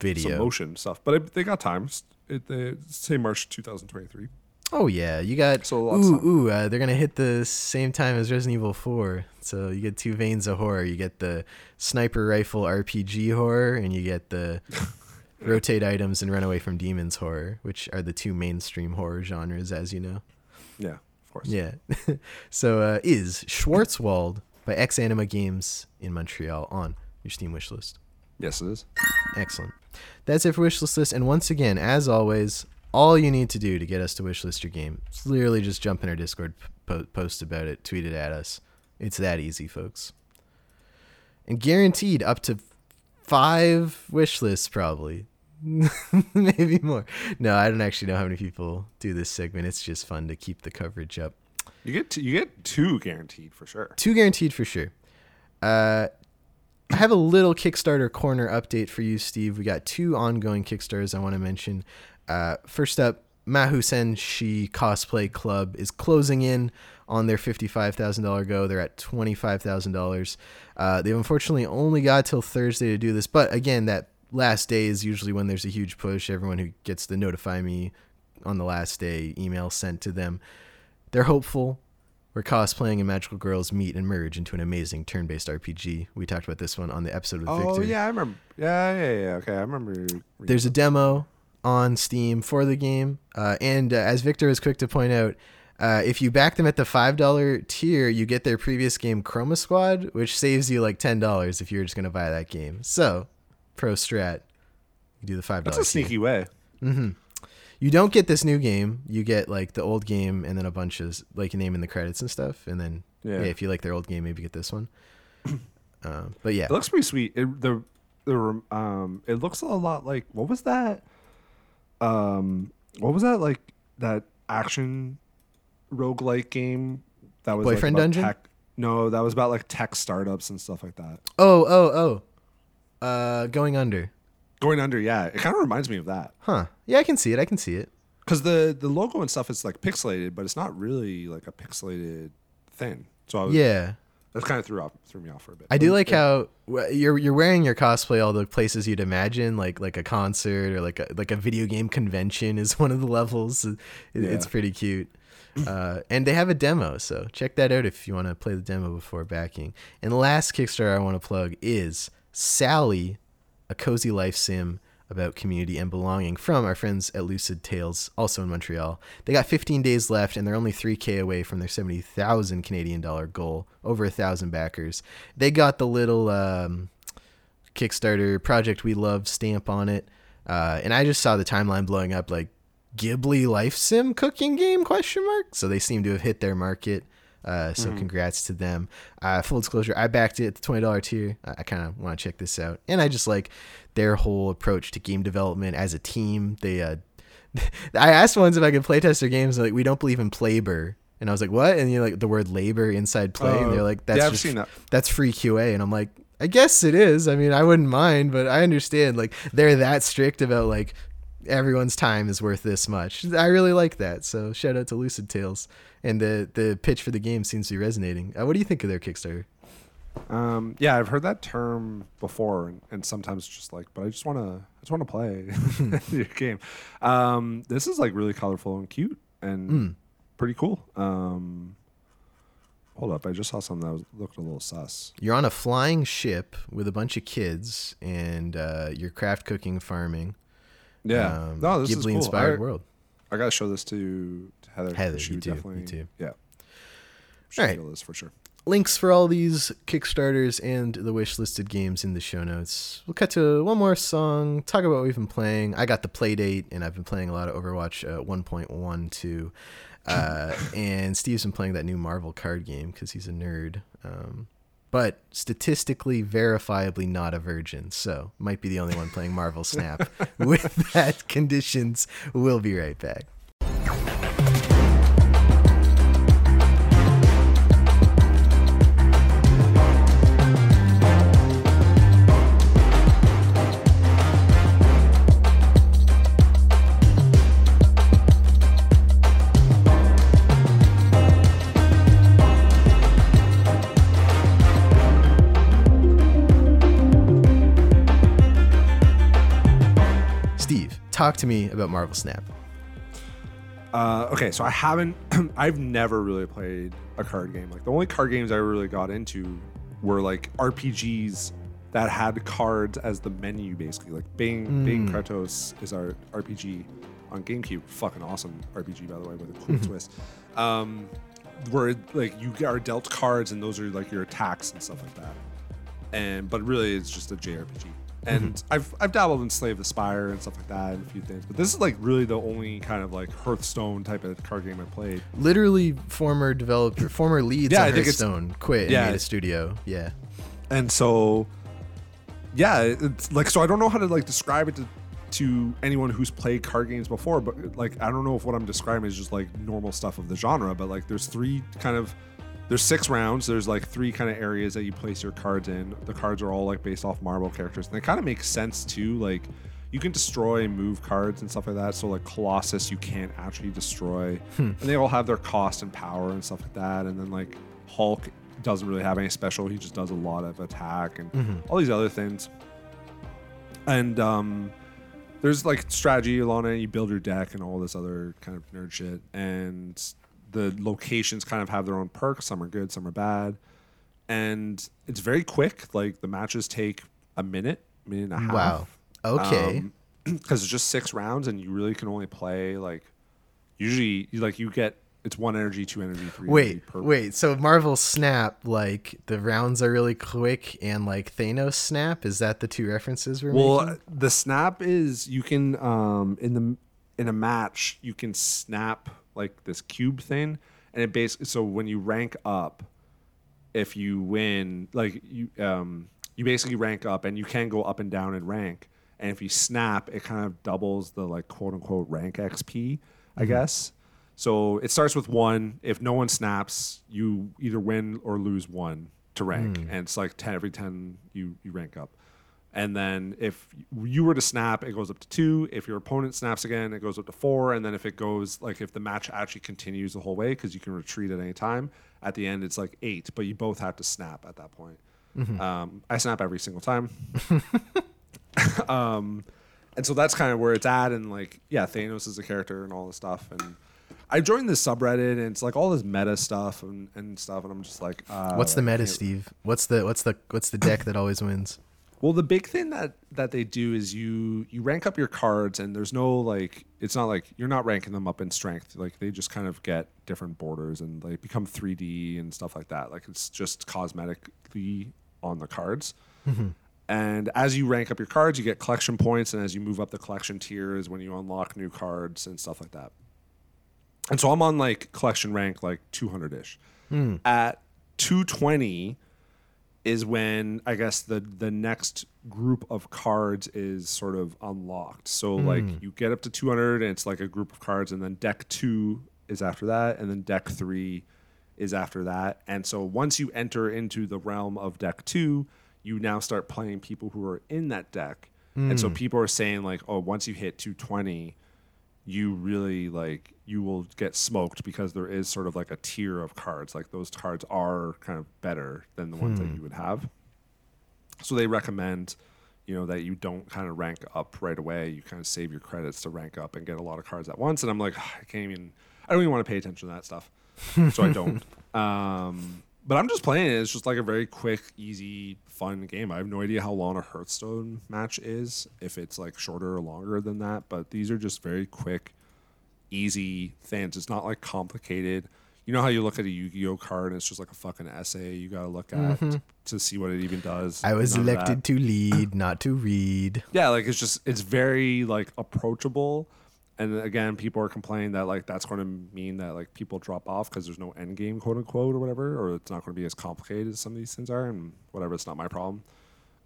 [0.00, 0.30] video.
[0.30, 1.00] some motion stuff.
[1.04, 2.04] But it, they got times.
[2.28, 4.28] It they say March 2023.
[4.72, 5.64] Oh yeah, you got.
[5.66, 6.50] So ooh ooh.
[6.50, 9.24] Uh, they're gonna hit the same time as Resident Evil Four.
[9.40, 10.84] So you get two veins of horror.
[10.84, 11.44] You get the
[11.78, 14.60] sniper rifle RPG horror, and you get the
[15.40, 19.72] rotate items and run away from demons horror, which are the two mainstream horror genres,
[19.72, 20.20] as you know.
[20.78, 21.48] Yeah, of course.
[21.48, 21.72] Yeah.
[22.50, 27.94] so uh, is Schwarzwald by X Anima Games in Montreal on your Steam wishlist.
[28.38, 28.84] Yes, it is.
[29.36, 29.72] Excellent.
[30.26, 31.12] That's it for wishlist list.
[31.12, 34.62] And once again, as always, all you need to do to get us to wishlist
[34.62, 36.54] your game is literally just jump in our Discord,
[36.86, 38.60] po- post about it, tweet it at us.
[38.98, 40.12] It's that easy, folks.
[41.46, 42.58] And guaranteed up to
[43.22, 45.26] five wish lists, probably.
[46.34, 47.04] Maybe more.
[47.38, 49.66] No, I don't actually know how many people do this segment.
[49.66, 51.34] It's just fun to keep the coverage up.
[51.84, 53.90] You get two, you get two guaranteed for sure.
[53.96, 54.92] Two guaranteed for sure.
[55.62, 56.08] Uh,
[56.90, 59.58] I have a little Kickstarter corner update for you, Steve.
[59.58, 61.84] We got two ongoing Kickstarters I want to mention.
[62.28, 66.70] Uh, first up, Mahou Senshi Cosplay Club is closing in
[67.08, 68.66] on their $55,000 go.
[68.66, 70.36] They're at $25,000.
[70.76, 74.86] Uh, they've unfortunately only got till Thursday to do this, but again, that last day
[74.86, 76.28] is usually when there's a huge push.
[76.28, 77.92] Everyone who gets the notify me
[78.44, 80.40] on the last day email sent to them.
[81.12, 81.80] They're hopeful
[82.34, 86.08] where cosplaying and magical girls meet and merge into an amazing turn-based RPG.
[86.14, 87.84] We talked about this one on the episode with Oh Victor.
[87.84, 88.38] yeah, I remember.
[88.58, 89.34] Yeah, yeah, yeah.
[89.36, 90.06] Okay, I remember.
[90.38, 91.26] There's a demo
[91.68, 95.34] on Steam for the game, uh, and uh, as Victor was quick to point out,
[95.78, 99.22] uh, if you back them at the five dollar tier, you get their previous game
[99.22, 102.82] Chroma Squad, which saves you like ten dollars if you're just gonna buy that game.
[102.82, 103.26] So,
[103.76, 104.40] pro strat,
[105.20, 105.64] you do the $5.
[105.64, 106.46] That's a sneaky way.
[107.80, 109.02] You don't get this new game.
[109.08, 111.80] You get like the old game and then a bunch of like a name in
[111.80, 112.66] the credits and stuff.
[112.66, 113.46] And then yeah, Yeah.
[113.46, 114.88] if you like their old game, maybe get this one.
[116.04, 117.32] uh, but yeah, It looks pretty sweet.
[117.36, 117.82] It, the
[118.24, 121.04] the um, it looks a lot like what was that?
[122.00, 123.60] Um, what was that like
[123.98, 125.18] that action
[125.92, 127.02] roguelike game
[127.44, 128.22] that was like, Boyfriend about Dungeon?
[128.22, 131.20] Tech, no, that was about like tech startups and stuff like that.
[131.38, 132.22] Oh, oh,
[133.02, 133.06] oh.
[133.06, 134.10] Uh, going under.
[134.60, 136.66] Going under, yeah, it kind of reminds me of that Huh.
[136.86, 137.38] Yeah, I can see it.
[137.38, 137.90] I can see it.
[138.20, 141.52] because the the logo and stuff is like pixelated, but it's not really like a
[141.52, 142.30] pixelated
[142.72, 143.06] thing.
[143.28, 143.92] So I was, Yeah.
[144.34, 145.66] That kind of threw off threw me off for a bit.
[145.70, 146.48] I do like it- how
[146.90, 150.80] you're you're wearing your cosplay all the places you'd imagine, like like a concert or
[150.80, 153.64] like a like a video game convention is one of the levels.
[153.64, 153.78] It,
[154.14, 155.08] It's pretty cute.
[155.66, 158.54] Uh, and they have a demo, so check that out if you want to play
[158.54, 159.74] the demo before backing.
[160.02, 163.16] And the last Kickstarter I want to plug is Sally,
[163.68, 164.78] a cozy life sim
[165.10, 169.00] about community and belonging from our friends at Lucid Tales, also in Montreal.
[169.24, 173.26] They got 15 days left, and they're only 3K away from their 70,000 Canadian dollar
[173.26, 175.02] goal, over a thousand backers.
[175.36, 176.90] They got the little um,
[177.74, 180.08] Kickstarter project we love stamp on it,
[180.46, 182.48] uh, and I just saw the timeline blowing up like
[182.96, 185.54] Ghibli life sim cooking game question mark.
[185.54, 187.04] So they seem to have hit their market.
[187.44, 187.98] Uh, so Mm-hmm.
[187.98, 188.88] congrats to them.
[189.22, 191.38] Uh, full disclosure, I backed it at the twenty dollar tier.
[191.44, 193.50] I, I kind of want to check this out, and I just like
[193.98, 196.56] their whole approach to game development as a team.
[196.62, 196.96] They, uh,
[197.94, 199.58] I asked once if I could playtest their games.
[199.58, 201.78] Like, we don't believe in playbur, and I was like, what?
[201.78, 204.30] And you know, like the word labor inside play, and Oh, they're like, that's yeah,
[204.30, 204.68] just that.
[204.90, 205.74] that's free QA.
[205.74, 207.26] And I'm like, I guess it is.
[207.26, 209.16] I mean, I wouldn't mind, but I understand.
[209.16, 210.94] Like, they're that strict about like
[211.46, 213.24] everyone's time is worth this much.
[213.32, 214.24] I really like that.
[214.24, 215.66] So shout out to Lucid Tales.
[216.04, 218.32] And the the pitch for the game seems to be resonating.
[218.38, 219.44] Uh, what do you think of their Kickstarter?
[220.30, 224.24] Um, yeah, I've heard that term before, and, and sometimes just like, but I just
[224.26, 225.48] want to, I just want to play
[226.16, 226.58] your game.
[227.02, 229.94] Um, this is like really colorful and cute and Mm.
[230.36, 230.80] pretty cool.
[230.96, 231.76] Um,
[232.96, 235.12] hold up, I just saw something that was, looked a little sus.
[235.20, 239.80] You're on a flying ship with a bunch of kids, and uh, you're craft cooking,
[239.80, 240.34] farming.
[241.04, 242.14] Yeah, um, no, this is cool.
[242.16, 242.82] inspired I, world.
[243.30, 244.94] I gotta show this to, to Heather.
[244.94, 246.08] Heather, she you too, you definitely, too.
[246.18, 246.30] yeah.
[247.50, 247.76] Should Alright.
[247.78, 248.32] feel this for sure.
[248.66, 253.02] Links for all these Kickstarters and the wish listed games in the show notes.
[253.06, 255.74] We'll cut to one more song, talk about what we've been playing.
[255.74, 259.52] I got the Playdate, and I've been playing a lot of Overwatch uh, 1.12.
[260.06, 263.82] Uh, and Steve's been playing that new Marvel card game because he's a nerd.
[264.04, 264.48] Um,
[264.90, 270.10] but statistically, verifiably not a virgin, so might be the only one playing Marvel Snap.
[270.38, 273.24] With that conditions, we'll be right back.
[301.28, 302.42] Talk to me about Marvel Snap.
[303.92, 305.14] Uh, okay, so I haven't,
[305.58, 307.70] I've never really played a card game.
[307.70, 309.60] Like the only card games I really got into
[310.00, 311.52] were like RPGs
[311.92, 314.12] that had cards as the menu, basically.
[314.12, 316.86] Like Baten Kaitos is our RPG
[317.30, 317.82] on GameCube.
[317.84, 320.10] Fucking awesome RPG, by the way, with a cool twist.
[320.56, 321.10] Um,
[321.70, 325.14] where like you are dealt cards and those are like your attacks and stuff like
[325.16, 325.34] that.
[326.14, 327.84] And but really, it's just a JRPG.
[328.26, 328.66] And mm-hmm.
[328.72, 331.46] I've I've dabbled in Slay the Spire and stuff like that and a few things,
[331.46, 334.80] but this is like really the only kind of like Hearthstone type of card game
[334.80, 335.22] I played.
[335.38, 339.06] Literally, former developer, former leads Yeah, on I Hearthstone quit and yeah.
[339.06, 339.74] made a studio.
[339.84, 340.10] Yeah.
[340.70, 341.46] and so
[342.54, 344.88] yeah it's like so i don't know how to like describe it to
[345.30, 348.64] to anyone who's played card games before but like i don't know if what i'm
[348.64, 352.14] describing is just like normal stuff of the genre but like there's three kind of
[352.68, 353.46] there's six rounds.
[353.46, 355.94] There's like three kind of areas that you place your cards in.
[356.04, 358.84] The cards are all like based off marvel characters and it kind of makes sense
[358.84, 359.42] too like
[359.90, 363.32] you can destroy and move cards and stuff like that so like colossus you can't
[363.38, 364.38] actually destroy.
[364.58, 367.56] And they all have their cost and power and stuff like that and then like
[367.86, 368.28] hulk
[368.62, 371.90] doesn't really have any special he just does a lot of attack and all these
[371.90, 372.50] other things.
[373.86, 374.70] And um
[375.40, 378.70] there's like strategy along it you build your deck and all this other kind of
[378.72, 380.02] nerd shit and
[380.50, 383.56] the locations kind of have their own perks some are good some are bad
[384.28, 387.02] and it's very quick like the matches take
[387.36, 388.86] a minute minute and a half Wow.
[389.24, 389.82] Okay.
[390.24, 393.02] because it's just six rounds and you really can only play like
[393.78, 397.34] usually like you get it's one energy two energy three energy wait, per wait.
[397.34, 402.60] So Marvel Snap, like the rounds are really quick, and like Thanos Snap, is that
[402.60, 404.00] the two references we're Well, making?
[404.08, 406.76] the snap is you can um in the
[407.20, 410.58] in a match you can snap like this cube thing,
[410.92, 412.82] and it basically so when you rank up,
[413.72, 418.00] if you win, like you um you basically rank up, and you can go up
[418.00, 421.72] and down in rank, and if you snap, it kind of doubles the like quote
[421.72, 422.98] unquote rank XP,
[423.36, 423.92] I guess.
[424.36, 425.80] So it starts with one.
[425.82, 430.36] If no one snaps, you either win or lose one to rank, and it's like
[430.36, 432.16] ten every ten you you rank up.
[432.74, 433.66] And then if
[434.02, 435.68] you were to snap, it goes up to two.
[435.72, 437.72] If your opponent snaps again, it goes up to four.
[437.72, 440.74] And then if it goes like if the match actually continues the whole way, because
[440.74, 441.90] you can retreat at any time,
[442.22, 443.30] at the end it's like eight.
[443.34, 444.98] But you both have to snap at that point.
[445.60, 447.10] Um, I snap every single time.
[448.88, 449.44] um,
[449.96, 451.12] and so that's kind of where it's at.
[451.12, 453.48] And like, yeah, Thanos is a character and all this stuff.
[453.50, 453.76] And
[454.30, 457.64] I joined this subreddit, and it's like all this meta stuff and, and stuff.
[457.64, 459.52] And I'm just like, uh, what's the meta, Steve?
[459.62, 461.78] What's the what's the what's the deck that always wins?
[462.20, 465.78] Well, the big thing that that they do is you you rank up your cards,
[465.78, 468.96] and there's no like it's not like you're not ranking them up in strength.
[468.96, 472.88] Like they just kind of get different borders and they become 3D and stuff like
[472.88, 473.12] that.
[473.12, 475.12] Like it's just cosmetically
[475.42, 476.14] on the cards.
[476.46, 476.68] Mm-hmm.
[477.08, 480.00] And as you rank up your cards, you get collection points, and as you move
[480.00, 483.12] up the collection tier is when you unlock new cards and stuff like that.
[484.30, 486.78] And so I'm on like collection rank like 200 ish.
[487.08, 487.36] Hmm.
[487.44, 487.80] At
[488.18, 489.16] 220
[490.08, 495.28] is when I guess the the next group of cards is sort of unlocked.
[495.28, 495.66] So hmm.
[495.66, 498.34] like you get up to 200 and it's like a group of cards and then
[498.34, 501.24] deck 2 is after that and then deck 3
[501.76, 502.62] is after that.
[502.66, 505.66] And so once you enter into the realm of deck 2,
[506.02, 508.50] you now start playing people who are in that deck.
[508.74, 509.14] And so hmm.
[509.14, 511.56] people are saying like, "Oh, once you hit 220,
[512.28, 516.40] you really like you will get smoked because there is sort of like a tier
[516.40, 516.94] of cards.
[516.94, 520.28] Like those cards are kind of better than the ones that you would have.
[521.42, 522.36] So they recommend,
[522.86, 525.08] you know, that you don't kind of rank up right away.
[525.10, 527.48] You kind of save your credits to rank up and get a lot of cards
[527.48, 527.82] at once.
[527.82, 528.92] And I'm like, I can't even.
[529.28, 530.50] I don't even want to pay attention to that stuff,
[531.12, 531.62] so I don't.
[531.94, 533.80] Um, but I'm just playing it.
[533.80, 536.30] It's just like a very quick, easy, fun game.
[536.30, 540.00] I have no idea how long a Hearthstone match is, if it's like shorter or
[540.00, 540.84] longer than that.
[540.90, 542.34] But these are just very quick,
[543.10, 544.18] easy things.
[544.18, 545.48] It's not like complicated.
[545.86, 548.08] You know how you look at a Yu-Gi-Oh card and it's just like a fucking
[548.08, 550.98] essay you got to look at to, to see what it even does.
[550.98, 551.06] Mm-hmm.
[551.06, 553.64] I was None elected to lead, not to read.
[553.72, 556.46] Yeah, like it's just it's very like approachable.
[557.00, 560.48] And again, people are complaining that like that's going to mean that like people drop
[560.48, 563.20] off because there's no end game, quote unquote, or whatever, or it's not going to
[563.20, 565.34] be as complicated as some of these things are, and whatever.
[565.34, 566.02] It's not my problem.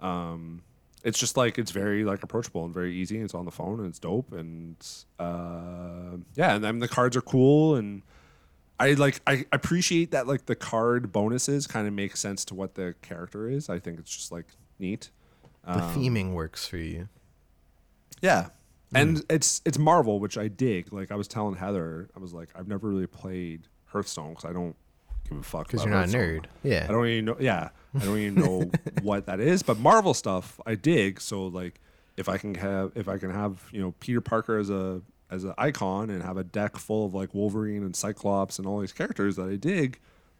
[0.00, 0.62] Um,
[1.04, 3.16] it's just like it's very like approachable and very easy.
[3.16, 4.76] And it's on the phone and it's dope, and
[5.18, 8.00] uh, yeah, and then the cards are cool, and
[8.80, 12.74] I like I appreciate that like the card bonuses kind of make sense to what
[12.74, 13.68] the character is.
[13.68, 14.46] I think it's just like
[14.78, 15.10] neat.
[15.66, 17.08] The Um, theming works for you.
[18.22, 18.48] Yeah.
[18.94, 19.24] And mm.
[19.30, 20.92] it's it's Marvel, which I dig.
[20.92, 24.52] Like I was telling Heather, I was like, I've never really played Hearthstone because I
[24.52, 24.76] don't
[25.28, 25.66] give a fuck.
[25.66, 26.46] Because you're not a nerd.
[26.62, 26.86] Yeah.
[26.88, 27.36] I don't even know.
[27.40, 28.70] Yeah, I don't even know
[29.02, 29.62] what that is.
[29.62, 31.20] But Marvel stuff, I dig.
[31.20, 31.80] So like,
[32.16, 35.44] if I can have if I can have you know Peter Parker as a as
[35.44, 38.92] an icon and have a deck full of like Wolverine and Cyclops and all these
[38.92, 39.98] characters that I dig,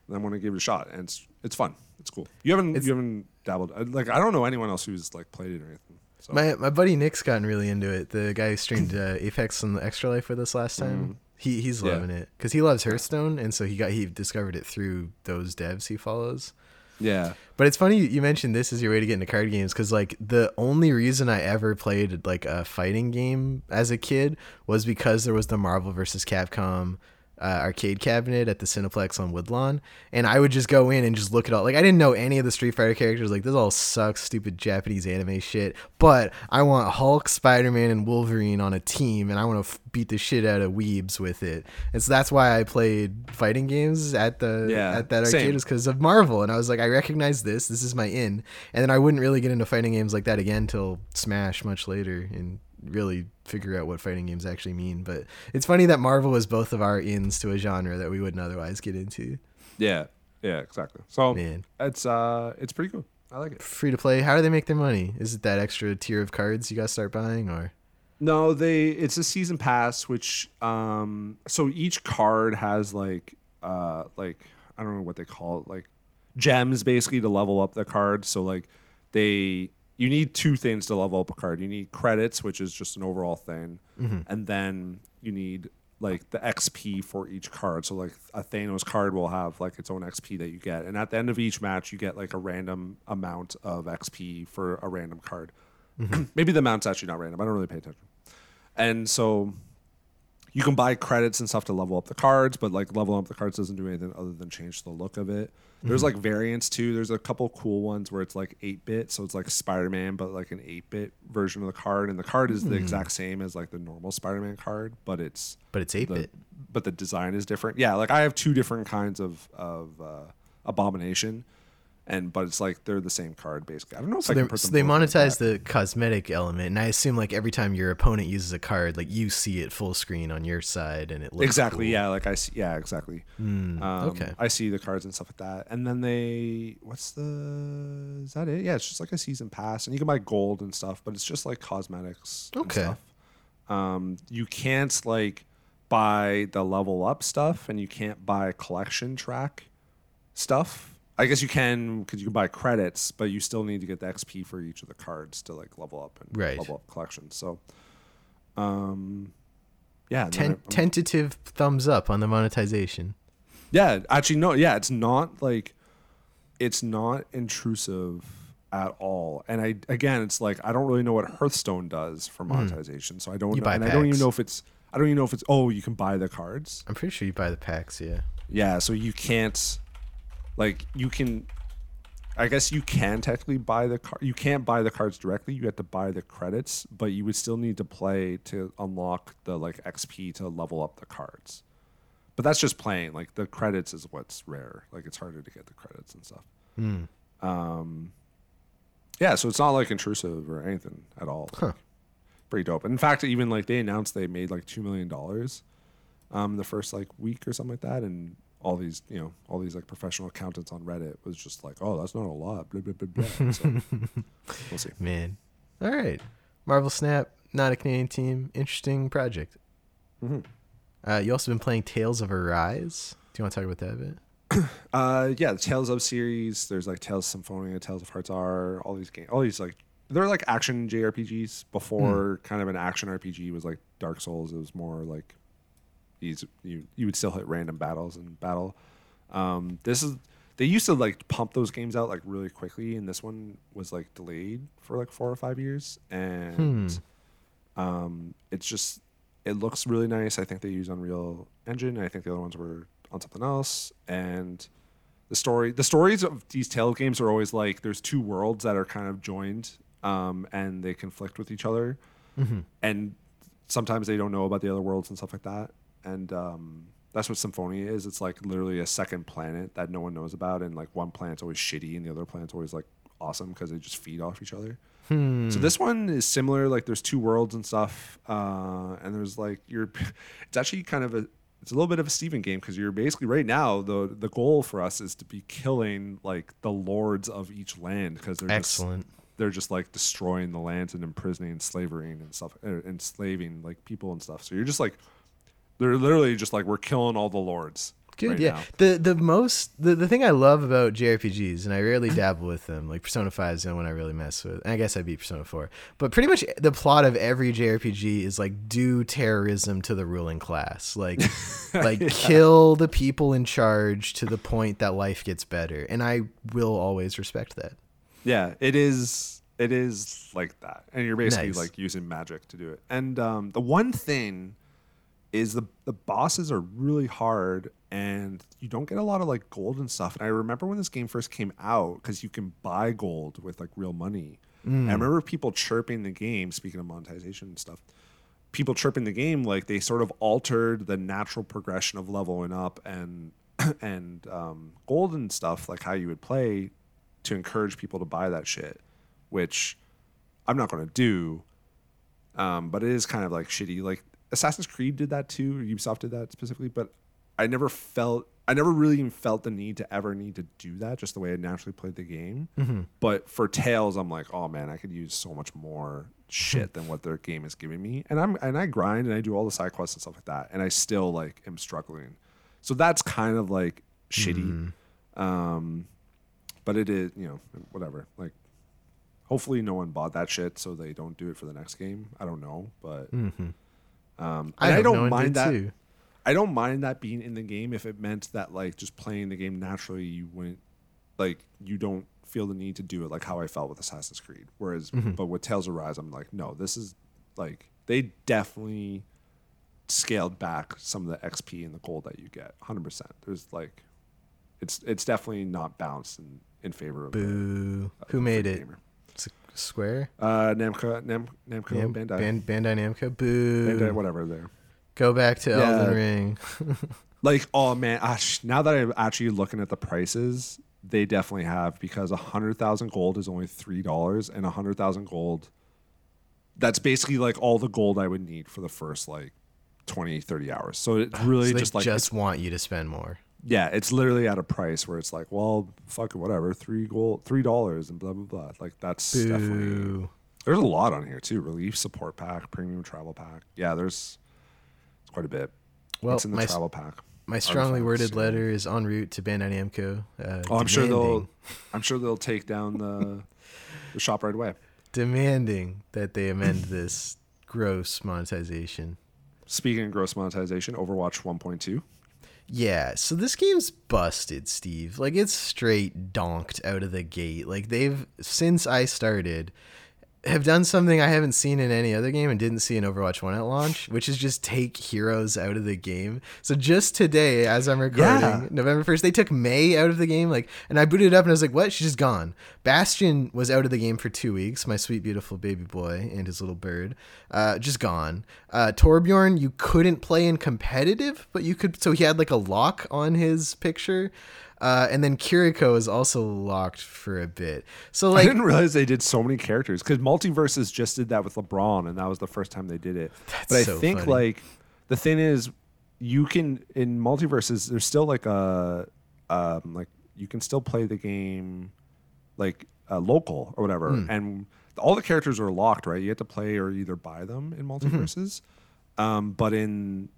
[0.09, 0.89] then I'm gonna give it a shot.
[0.93, 1.75] And it's it's fun.
[1.99, 2.29] It's cool.
[2.43, 3.73] You haven't It's- you haven't dabbled.
[3.75, 5.99] Uh, like I don't know anyone else who's like played it or anything.
[6.23, 6.33] So.
[6.33, 8.11] My my buddy Nick's gotten really into it.
[8.11, 11.19] The guy who streamed uh, Apex and Extra Life with us last time.
[11.37, 11.83] He he's.
[11.83, 11.95] Yeah.
[11.95, 15.57] loving it because he loves Hearthstone, and so he got he discovered it through those
[15.57, 16.53] devs he follows.
[17.01, 17.35] yeah.
[17.57, 19.91] But it's funny you mentioned this as your way to get into card games because
[19.91, 24.85] like the only reason I ever played like a fighting game as a kid was
[24.85, 26.25] because there was the Marvel vs.
[26.25, 26.99] Capcom
[27.41, 29.81] uh, arcade cabinet at the Cineplex on Woodlawn,
[30.13, 32.13] and I would just go in and just look at all like I didn't know
[32.13, 33.31] any of the Street Fighter characters.
[33.31, 35.75] Like this all sucks, stupid Japanese anime shit.
[35.99, 39.69] But I want Hulk, Spider Man, and Wolverine on a team, and I want to
[39.73, 41.67] f- beat the shit out of weebs with it.
[41.93, 45.65] And so that's why I played fighting games at the Yeah, at that arcade is
[45.65, 46.43] because of Marvel.
[46.43, 47.69] And I was like, I recognize this.
[47.69, 48.43] This is my in.
[48.73, 51.89] And then I wouldn't really get into fighting games like that again till Smash much
[51.89, 55.03] later and really figure out what fighting games actually mean.
[55.03, 58.21] But it's funny that Marvel was both of our ins to a genre that we
[58.21, 59.39] wouldn't otherwise get into.
[59.79, 60.07] Yeah,
[60.43, 61.03] yeah, exactly.
[61.09, 61.65] So Man.
[61.81, 63.05] it's uh, it's pretty cool.
[63.31, 63.63] I like it.
[63.63, 64.21] Free to play.
[64.21, 65.15] How do they make their money?
[65.19, 67.73] Is it that extra tier of cards you got to start buying or?
[68.21, 74.39] No, they it's a season pass, which um, so each card has like uh, like
[74.77, 75.89] I don't know what they call it, like
[76.37, 78.25] gems basically to level up the card.
[78.25, 78.69] So like
[79.13, 81.61] they you need two things to level up a card.
[81.61, 84.21] You need credits, which is just an overall thing, mm-hmm.
[84.27, 85.71] and then you need
[86.01, 87.87] like the XP for each card.
[87.87, 90.97] So like a Thanos card will have like its own XP that you get, and
[90.97, 94.77] at the end of each match, you get like a random amount of XP for
[94.83, 95.53] a random card.
[96.01, 96.25] Mm-hmm.
[96.35, 97.41] Maybe the amount's actually not random.
[97.41, 98.07] I don't really pay attention.
[98.77, 99.55] And so
[100.53, 103.29] you can buy credits and stuff to level up the cards, but like leveling up
[103.29, 105.51] the cards doesn't do anything other than change the look of it.
[105.85, 106.95] There's like variants too.
[106.95, 110.15] There's a couple cool ones where it's like 8 bit, so it's like Spider Man,
[110.15, 112.09] but like an 8 bit version of the card.
[112.09, 115.19] And the card is the exact same as like the normal Spider Man card, but
[115.21, 116.31] it's But it's 8 bit.
[116.73, 117.79] but the design is different.
[117.79, 120.21] Yeah, like I have two different kinds of of uh,
[120.65, 121.45] abomination,
[122.07, 123.97] and but it's like they're the same card basically.
[123.99, 125.61] I don't know if So I they, can put so they both like monetize the
[125.65, 129.31] cosmetic element, and I assume like every time your opponent uses a card, like you
[129.31, 131.93] see it full screen on your side, and it looks exactly cool.
[131.93, 134.33] yeah like i see yeah exactly um, okay.
[134.39, 138.49] i see the cards and stuff like that and then they what's the is that
[138.49, 141.01] it yeah it's just like a season pass and you can buy gold and stuff
[141.05, 142.83] but it's just like cosmetics and Okay.
[142.83, 142.99] stuff.
[143.69, 145.45] um you can't like
[145.89, 149.65] buy the level up stuff and you can't buy collection track
[150.35, 150.92] stuff
[151.23, 154.01] i guess you can because you can buy credits but you still need to get
[154.01, 156.59] the xp for each of the cards to like level up and Right.
[156.59, 157.59] level up collections so
[158.57, 159.33] um
[160.11, 163.15] yeah Ten- I- tentative thumbs up on the monetization.
[163.71, 164.53] yeah, actually, no.
[164.53, 165.75] Yeah, it's not like
[166.61, 168.23] it's not intrusive
[168.73, 169.43] at all.
[169.49, 173.33] And I again, it's like I don't really know what Hearthstone does for monetization, so
[173.33, 173.57] I don't Hmm.
[173.57, 173.65] You know.
[173.65, 174.63] buy And I don't even know if it's.
[174.93, 175.45] I don't even know if it's.
[175.49, 176.85] Oh, you can buy the cards.
[176.87, 177.99] I'm pretty sure you buy the packs.
[177.99, 178.21] Yeah.
[178.51, 179.79] Yeah, so you can't.
[180.57, 181.47] Like you can.
[182.35, 184.23] I guess you can technically buy the card.
[184.23, 185.53] You can't buy the cards directly.
[185.53, 189.35] You have to buy the credits, but you would still need to play to unlock
[189.45, 191.63] the like XP to level up the cards.
[192.35, 193.13] But that's just playing.
[193.13, 194.85] Like the credits is what's rare.
[194.93, 196.45] Like it's harder to get the credits and stuff.
[196.77, 197.03] Hmm.
[197.43, 198.13] Um,
[199.21, 201.51] yeah, so it's not like intrusive or anything at all.
[201.55, 201.67] Huh.
[201.67, 201.75] Like,
[202.51, 202.85] pretty dope.
[202.85, 205.63] In fact, even like they announced they made like two million dollars,
[206.31, 209.59] um, the first like week or something like that, and all these you know all
[209.59, 212.71] these like professional accountants on Reddit was just like, oh, that's not a lot.
[212.71, 213.51] Blah blah blah blah.
[213.53, 213.69] So
[214.71, 214.91] we'll see.
[214.99, 215.37] Man.
[215.81, 216.21] All right.
[216.67, 218.51] Marvel Snap, not a Canadian team.
[218.55, 219.57] Interesting project.
[220.25, 220.45] Mhm.
[221.05, 223.17] Uh, you also been playing Tales of Arise.
[223.33, 224.19] Do you want to talk about that a bit?
[224.93, 226.69] Uh, yeah, the Tales of series.
[226.69, 229.29] There's like Tales of Symphonia, Tales of Hearts are all these games.
[229.33, 229.77] All these like
[230.11, 231.65] they're like action JRPGs.
[231.73, 234.53] Before kind of an action RPG was like Dark Souls.
[234.53, 235.35] It was more like
[236.23, 238.75] these you you would still hit random battles and battle.
[239.31, 240.17] Um, this is
[240.57, 243.93] they used to like pump those games out like really quickly, and this one was
[243.93, 247.01] like delayed for like four or five years, and
[247.77, 249.01] um, it's just
[249.45, 250.39] it looks really nice.
[250.39, 251.99] I think they use Unreal Engine.
[251.99, 254.67] I think the other ones were on something else, and
[255.29, 258.77] the story the stories of these Tales games are always like there's two worlds that
[258.77, 259.71] are kind of joined,
[260.05, 261.99] um, and they conflict with each other,
[262.83, 263.15] and
[263.69, 265.71] sometimes they don't know about the other worlds and stuff like that,
[266.05, 268.07] and um, that's what Symphonia is.
[268.07, 271.43] It's like literally a second planet that no one knows about, and like one planet's
[271.43, 272.87] always shitty, and the other planet's always like
[273.21, 274.79] awesome because they just feed off each other.
[275.09, 276.69] So this one is similar.
[276.69, 279.91] Like there's two worlds and stuff, uh, and there's like you're.
[280.49, 281.27] It's actually kind of a.
[281.61, 284.29] It's a little bit of a Steven game because you're basically right now the the
[284.31, 288.51] goal for us is to be killing like the lords of each land because they're
[288.51, 289.05] Excellent.
[289.05, 293.85] just they're just like destroying the lands and imprisoning, slavering and stuff, uh, enslaving like
[293.85, 294.43] people and stuff.
[294.43, 294.95] So you're just like
[295.83, 297.95] they're literally just like we're killing all the lords.
[298.19, 298.51] Good, right yeah.
[298.51, 298.63] now.
[298.77, 302.67] The the most the, the thing I love about JRPGs, and I rarely dabble with
[302.67, 304.61] them, like Persona Five is the only one I really mess with.
[304.65, 308.23] And I guess I beat Persona Four, but pretty much the plot of every JRPG
[308.23, 311.21] is like do terrorism to the ruling class, like
[311.75, 316.23] like kill the people in charge to the point that life gets better, and I
[316.53, 317.73] will always respect that.
[318.25, 319.41] Yeah, it is.
[319.59, 321.57] It is like that, and you're basically Nice.
[321.57, 322.81] like using magic to do it.
[322.91, 324.57] And um, the one thing
[325.33, 329.49] is the the bosses are really hard, and you don't get a lot of like
[329.51, 330.17] gold and stuff.
[330.17, 333.61] And I remember when this game first came out because you can buy gold with
[333.61, 334.39] like real money.
[334.65, 336.53] And I remember people chirping the game.
[336.53, 337.81] Speaking of monetization and stuff,
[338.53, 342.79] people chirping the game like they sort of altered the natural progression of leveling up
[342.85, 343.33] and
[343.81, 346.71] and um, gold and stuff like how you would play
[347.25, 348.81] to encourage people to buy that shit,
[349.31, 349.79] which
[350.47, 351.43] I'm not going to do.
[352.37, 353.83] Um, but it is kind of like shitty.
[353.83, 356.69] Like Assassin's Creed did that too, or Ubisoft did that specifically.
[356.69, 356.93] But
[357.39, 360.79] I never felt, I never really even felt the need to ever need to do
[360.79, 360.99] that.
[360.99, 362.49] Just the way I naturally played the game.
[362.59, 362.83] Mm-hmm.
[363.01, 366.89] But for Tales, I'm like, oh man, I could use so much more shit than
[366.89, 368.05] what their game is giving me.
[368.09, 370.25] And I'm and I grind and I do all the side quests and stuff like
[370.25, 372.17] that, and I still like am struggling.
[372.63, 374.45] So that's kind of like shitty.
[374.45, 375.23] Mm-hmm.
[375.23, 375.89] Um,
[376.65, 377.41] but it is, you know,
[377.73, 378.07] whatever.
[378.17, 378.33] Like,
[379.25, 382.09] hopefully, no one bought that shit, so they don't do it for the next game.
[382.21, 383.49] I don't know, but mm-hmm.
[384.19, 385.51] Um, and I, don't no mind that.
[385.51, 385.73] too.
[386.25, 389.29] I don't mind that being in the game if it meant that like just playing
[389.31, 390.59] the game naturally, you wouldn't
[391.19, 394.21] like you don't feel the need to do it like how I felt with Assassin's
[394.21, 394.47] Creed.
[394.59, 396.95] Whereas, but with Tales of Rise, I'm like, no, this is
[397.37, 399.03] like they definitely
[399.89, 402.55] scaled back some of the XP and the gold that you get.
[402.61, 402.83] 100.
[402.85, 403.83] percent There's like,
[404.61, 407.13] it's it's definitely not balanced in in favor of.
[407.13, 407.91] the- Boo!
[408.01, 408.59] of Who made it?
[408.61, 408.79] gamer.
[409.55, 410.11] Square.
[410.19, 413.17] Uh, Namco, Nam, Namco, Yeah, Bandai, Ban- Bandai Namco.
[413.17, 413.69] Boo!
[413.79, 414.25] Bandai, whatever.
[414.27, 414.51] There.
[414.95, 415.71] Go back to Yeah.
[415.81, 416.39] Elden Ring.
[417.25, 421.79] Like, oh man, ash, now that I'm actually looking at the prices, they definitely have
[421.79, 425.49] because a hundred thousand gold is only three dollars, and a hundred thousand gold,
[426.57, 429.33] that's basically like all the gold I would need for the first like
[429.87, 430.79] 20, 30 hours.
[430.79, 433.21] So it's really So just like, just want you to spend more.
[433.45, 437.25] Yeah, it's literally at a price where it's like, well, fuck it, whatever, three gold,
[437.25, 438.53] three dollars, and blah blah blah.
[438.61, 440.09] Like that's definitely.
[440.45, 441.41] There's a lot on here too.
[441.41, 443.43] Relief support pack, premium travel pack.
[443.57, 444.19] Yeah, there's
[445.03, 445.51] it's quite a bit.
[446.03, 446.99] Well, What's in the my- travel pack?
[447.25, 450.05] My strongly worded letter is en route to Bandai Namco.
[450.23, 451.29] Uh, Oh, I'm sure they'll.
[451.73, 453.23] I'm sure they'll take down the
[453.95, 454.55] the shop right away.
[454.91, 457.17] demanding that they amend this
[457.47, 458.97] gross monetization.
[459.47, 461.83] Speaking of gross monetization, Overwatch 1.2.
[462.47, 464.99] Yeah, so this game's busted, Steve.
[464.99, 467.47] Like it's straight donked out of the gate.
[467.47, 469.53] Like they've since I started
[470.25, 473.23] have done something I haven't seen in any other game and didn't see in Overwatch
[473.23, 476.21] 1 at launch, which is just take heroes out of the game.
[476.43, 478.47] So just today, as I'm recording, Yeah.
[478.51, 480.31] November 1st, they took Mei out of the game.
[480.31, 481.73] Like, and I booted it up and I was like, what?
[481.73, 482.35] She's just gone.
[482.63, 484.65] Bastion was out of the game for two weeks.
[484.67, 486.95] My sweet, beautiful baby boy and his little bird,
[487.33, 488.25] uh, just gone.
[488.51, 491.83] Uh, Torbjorn, you couldn't play in competitive, but you could.
[491.83, 494.13] So he had like a lock on his picture.
[494.63, 497.65] Uh, and then Kiriko is also locked for a bit.
[497.91, 501.25] So like, I didn't realize they did so many characters because MultiVersus just did that
[501.25, 503.11] with LeBron, and that was the first time they did it.
[503.49, 504.11] but I so think funny.
[504.13, 504.43] like
[504.89, 505.51] the thing is,
[505.99, 507.69] you can in MultiVersus.
[507.69, 508.87] There's still like a
[509.29, 511.73] um, like you can still play the game
[512.37, 514.11] like uh, local or whatever, Hmm.
[514.11, 514.47] and
[514.79, 516.01] all the characters are locked, right?
[516.01, 517.97] You have to play or either buy them in Mm-hmm.
[517.97, 518.41] MultiVersus,
[518.97, 520.09] um, but in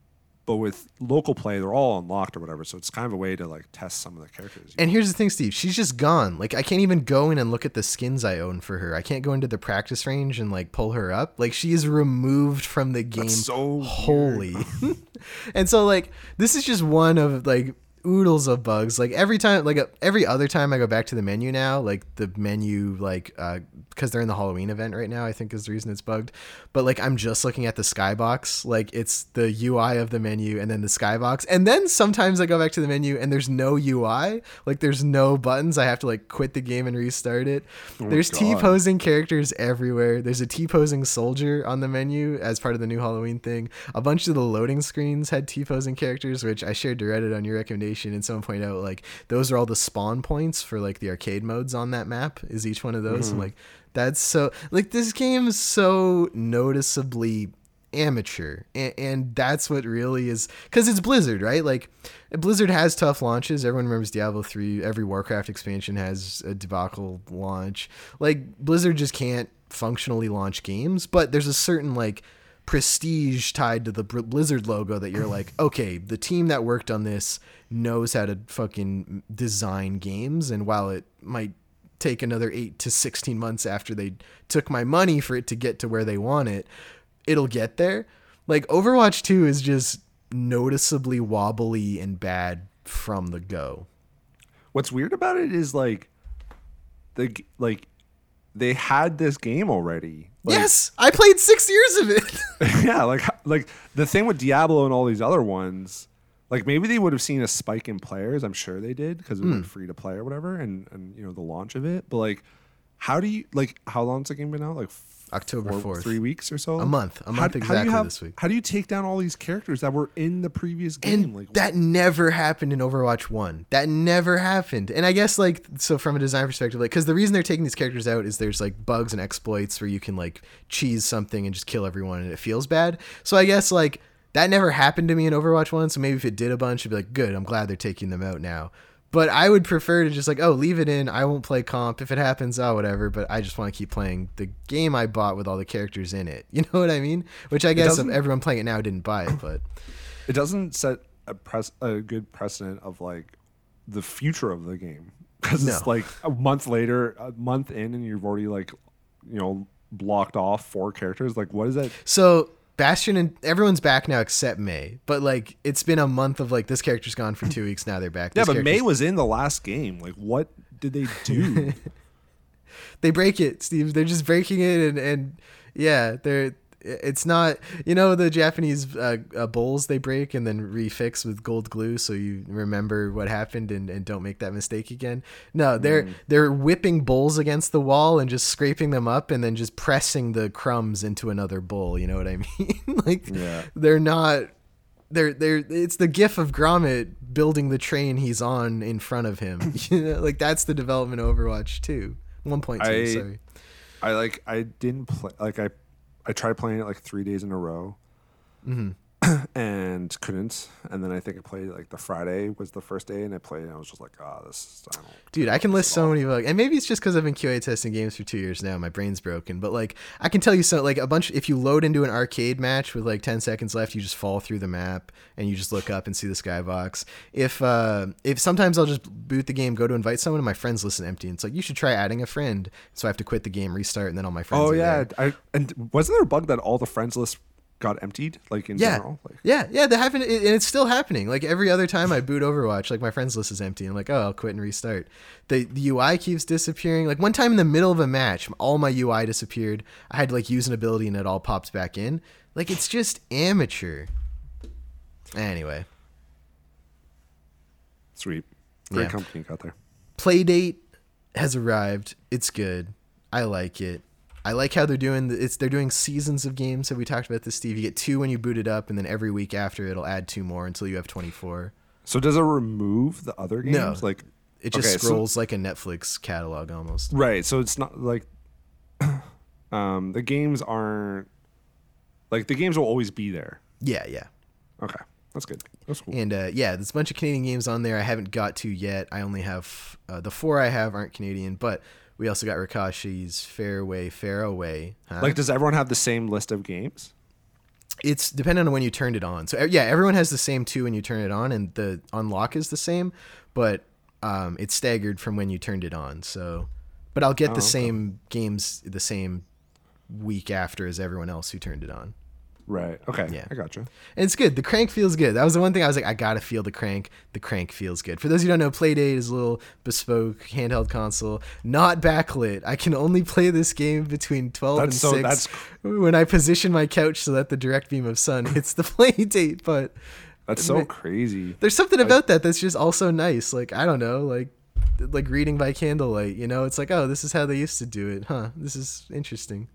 [0.47, 2.65] but with local play, they're all unlocked or whatever.
[2.65, 4.75] So it's kind of a way to like test some of the characters.
[4.79, 5.55] And here's the thing, Steve.
[5.55, 6.39] She's just gone.
[6.39, 8.95] Like I can't even go in and look at the skins I own for her.
[8.95, 11.35] I can't go into the practice range and like pull her up.
[11.39, 13.87] Like she is removed from the game so weird.
[13.87, 14.57] wholly.
[15.55, 17.75] and so like this is just one of like
[18.07, 18.99] oodles of bugs.
[18.99, 21.81] Like every time, like uh, every other time I go back to the menu now,
[21.81, 25.55] like the menu, like uh, because they're in the Halloween event right now, I think
[25.55, 26.33] is the reason it's bugged.
[26.73, 30.61] But like I'm just looking at the skybox, like it's the UI of the menu
[30.61, 33.49] and then the skybox, and then sometimes I go back to the menu and there's
[33.49, 35.79] no UI, like there's no buttons.
[35.79, 37.65] I have to like quit the game and restart it.
[37.99, 40.21] there's T posing characters everywhere.
[40.23, 43.71] There's a T posing soldier on the menu as part of the new Halloween thing.
[43.95, 47.35] A bunch of the loading screens had T posing characters, which I shared to Reddit
[47.35, 50.81] on your recommendation, and someone pointed out like those are all the spawn points for
[50.81, 52.41] like the arcade modes on that map.
[52.49, 53.29] Is each one of those?
[53.29, 53.43] I'm mm-hmm.
[53.43, 53.57] like,
[53.95, 57.49] that's so like this game is so noticeably
[57.95, 61.89] amateur and, and that's what really is because it's blizzard right like
[62.33, 67.89] blizzard has tough launches everyone remembers diablo 3 every warcraft expansion has a debacle launch
[68.19, 72.23] like blizzard just can't functionally launch games but there's a certain like
[72.67, 77.05] prestige tied to the blizzard logo that you're like okay the team that worked on
[77.05, 77.39] this
[77.71, 81.53] knows how to fucking design games and while it might
[81.99, 84.15] take another 8 to 16 months after they
[84.49, 86.67] took my money for it to get to where they want it
[87.27, 88.07] it'll get there.
[88.47, 90.01] Like Overwatch 2 is just
[90.33, 93.87] noticeably wobbly and bad from the go.
[94.73, 96.09] What's weird about it is like
[97.15, 97.87] the like
[98.55, 100.31] they had this game already.
[100.45, 102.41] Like, yes, I played 6 years of it.
[102.85, 106.07] yeah, like like the thing with Diablo and all these other ones,
[106.51, 108.45] like maybe they would have seen a spike in players.
[108.45, 109.51] I'm sure they did because it Hmm.
[109.53, 112.05] went free to play or whatever, and and you know the launch of it.
[112.11, 112.43] But like,
[113.05, 114.77] how do you like how long's the game been out?
[114.77, 114.89] Like
[115.33, 116.03] October four- 4th.
[116.03, 116.79] three weeks or so.
[116.81, 117.21] A month.
[117.23, 118.35] A How- month how do you exactly have- this week.
[118.39, 121.25] How do you take down all these characters that were in the previous game?
[121.25, 123.67] and like that never happened in Overwatch 1.
[123.71, 124.91] That never happened.
[124.91, 127.65] And I guess like so from a design perspective like cuz the reason they're taking
[127.65, 131.45] these characters out is there's like bugs and exploits where you can like cheese something
[131.47, 132.99] and just kill everyone and it feels bad.
[133.23, 134.01] So I guess like
[134.35, 136.83] that never happened to me in Overwatch 1, so maybe if it did a bunch
[136.83, 138.73] it'd be like good, I'm glad they're taking them out now.
[139.15, 141.09] But I would prefer to just like, oh, leave it in.
[141.09, 142.03] I won't play comp.
[142.03, 143.11] If it happens, oh, whatever.
[143.11, 146.13] But I just want to keep playing the game I bought with all the characters
[146.13, 146.47] in it.
[146.55, 147.25] You know what I mean?
[147.51, 149.61] Which I guess everyone playing it now didn't buy it, but
[150.27, 150.99] it doesn't set
[151.29, 153.39] a pres- a good precedent of like
[153.87, 158.05] the future of the game because it's like a month later, a month in, and
[158.05, 158.73] you've already like
[159.31, 161.37] you know blocked off four characters.
[161.37, 161.93] Like, what is that?
[162.05, 164.99] So Bastion and everyone's back now except Mei.
[165.07, 168.01] But like it's been a month of like this character's gone for two weeks now
[168.01, 168.33] they're back.
[168.35, 170.01] Yeah, This but Mei was in the last game.
[170.01, 170.49] Like, what
[170.81, 171.73] did they do?
[173.01, 173.95] they break it, Steve.
[173.95, 175.37] They're just breaking it and and
[175.75, 176.55] yeah, they're
[176.85, 177.57] it's not
[177.87, 181.97] you know the Japanese uh, uh, bowls they break and then refix with gold glue
[181.99, 185.23] so you remember what happened and, and don't make that mistake again.
[185.55, 189.57] No, they're they're whipping bowls against the wall and just scraping them up and then
[189.57, 191.99] just pressing the crumbs into another bowl.
[191.99, 192.81] You know what I mean?
[193.07, 193.63] like Yeah.
[193.75, 194.45] they're not
[195.11, 199.39] they're they're it's the gif of Gromit building the train he's on in front of
[199.39, 199.73] him.
[199.91, 202.17] you know, like that's the development of Overwatch 2.
[202.47, 203.39] 1.2, I- sorry.
[204.03, 205.71] I like I didn't play like I
[206.27, 207.97] I tried playing it like three days in a row.
[208.67, 208.93] Mm-hmm.
[209.55, 210.69] and couldn't.
[210.91, 213.39] And then I think I played like the Friday was the first day, and I
[213.39, 214.57] played, and I was just like, ah, this.
[214.57, 215.33] Is, I don't.
[215.33, 217.61] Dude, I can list so many bugs, and maybe it's just because I've been QA
[217.61, 218.77] testing games for two years now.
[218.79, 220.83] My brain's broken, but like I can tell you so.
[220.83, 223.95] Like a bunch, if you load into an arcade match with like ten seconds left,
[223.95, 227.05] you just fall through the map and you just look up and see the skybox.
[227.33, 230.55] If uh, if sometimes I'll just boot the game, go to invite someone, and my
[230.55, 231.29] friends listen empty.
[231.29, 232.71] And it's like you should try adding a friend.
[232.93, 234.65] So I have to quit the game, restart, and then all my friends.
[234.65, 235.05] Oh are yeah.
[235.19, 237.39] I and wasn't there a bug that all the friends list
[237.85, 238.97] got emptied, like in Yeah.
[238.97, 239.21] general.
[239.29, 241.29] Like, Yeah, yeah, that happened, and it's still happening.
[241.29, 243.85] Like every other time I boot Overwatch, like my friends list is empty.
[243.87, 245.07] I'm like, oh, I'll quit and restart.
[245.49, 247.07] The the UI keeps disappearing.
[247.07, 249.85] Like one time in the middle of a match, all my UI disappeared.
[250.11, 252.21] I had to like use an ability, and it all popped back in.
[252.55, 254.07] Like it's just amateur.
[255.37, 255.85] Anyway,
[258.15, 258.45] sweet,
[258.91, 259.09] great Yeah.
[259.11, 259.75] company got there.
[260.17, 260.77] Playdate
[261.35, 262.15] has arrived.
[262.31, 262.95] It's good.
[263.33, 264.03] I like it.
[264.45, 266.91] I like how they're doing the, it's they're doing seasons of games.
[266.91, 267.77] Have we talked about this, Steve?
[267.77, 270.29] You get two when you boot it up, and then every week after it'll add
[270.29, 271.73] two more until you have twenty four.
[272.05, 273.77] So does it remove the other games?
[273.77, 273.95] No.
[274.03, 274.23] Like,
[274.61, 277.13] It just Okay, so- scrolls like a Netflix catalog almost.
[277.15, 277.45] right?
[277.45, 278.27] So it's not like,
[279.73, 281.29] um, the games aren't
[282.31, 283.61] like the games will always be there.
[283.81, 284.25] Yeah, yeah.
[284.83, 285.63] Okay, that's good.
[285.87, 286.15] That's cool.
[286.15, 288.69] And uh, yeah, there's a bunch of Canadian games on there I haven't got to
[288.69, 289.09] yet.
[289.13, 291.81] I only have uh, the four I have aren't Canadian, but
[292.19, 294.97] we also got Rikashi's Fairway, Fairway.
[295.07, 295.21] Huh?
[295.23, 297.13] Like, does everyone have the same list of games?
[298.03, 299.47] it's dependent on when you turned it on.
[299.47, 302.57] So yeah, everyone has the same two when you turn it on, and the unlock
[302.57, 303.13] is the same,
[303.55, 303.85] but
[304.23, 306.23] um, it's staggered from when you turned it on.
[306.23, 306.69] So,
[307.15, 307.69] but I'll get Oh, the okay.
[307.69, 309.45] same games the same
[310.11, 312.15] week after as everyone else who turned it on.
[312.67, 312.99] Right.
[313.09, 313.29] Okay.
[313.31, 313.45] Yeah.
[313.51, 313.81] I gotcha.
[313.81, 314.57] And it's good.
[314.57, 315.35] The crank feels good.
[315.35, 317.11] That was the one thing I was like, I gotta feel the crank.
[317.35, 318.21] The crank feels good.
[318.21, 322.63] For those who don't know, Playdate is a little bespoke handheld console, not backlit.
[322.65, 325.49] I can only play this game between twelve That's and so- six that's-
[325.83, 329.63] when I position my couch so that the direct beam of sun hits the Playdate.
[329.63, 329.93] But
[330.47, 331.57] That's so Ma- crazy.
[331.61, 333.53] there's something about that that's just also nice.
[333.53, 334.49] Like I don't know, like
[334.99, 336.37] like reading by candlelight.
[336.37, 338.51] You know, it's like, oh, this is how they used to do it, huh?
[338.57, 339.69] This is interesting.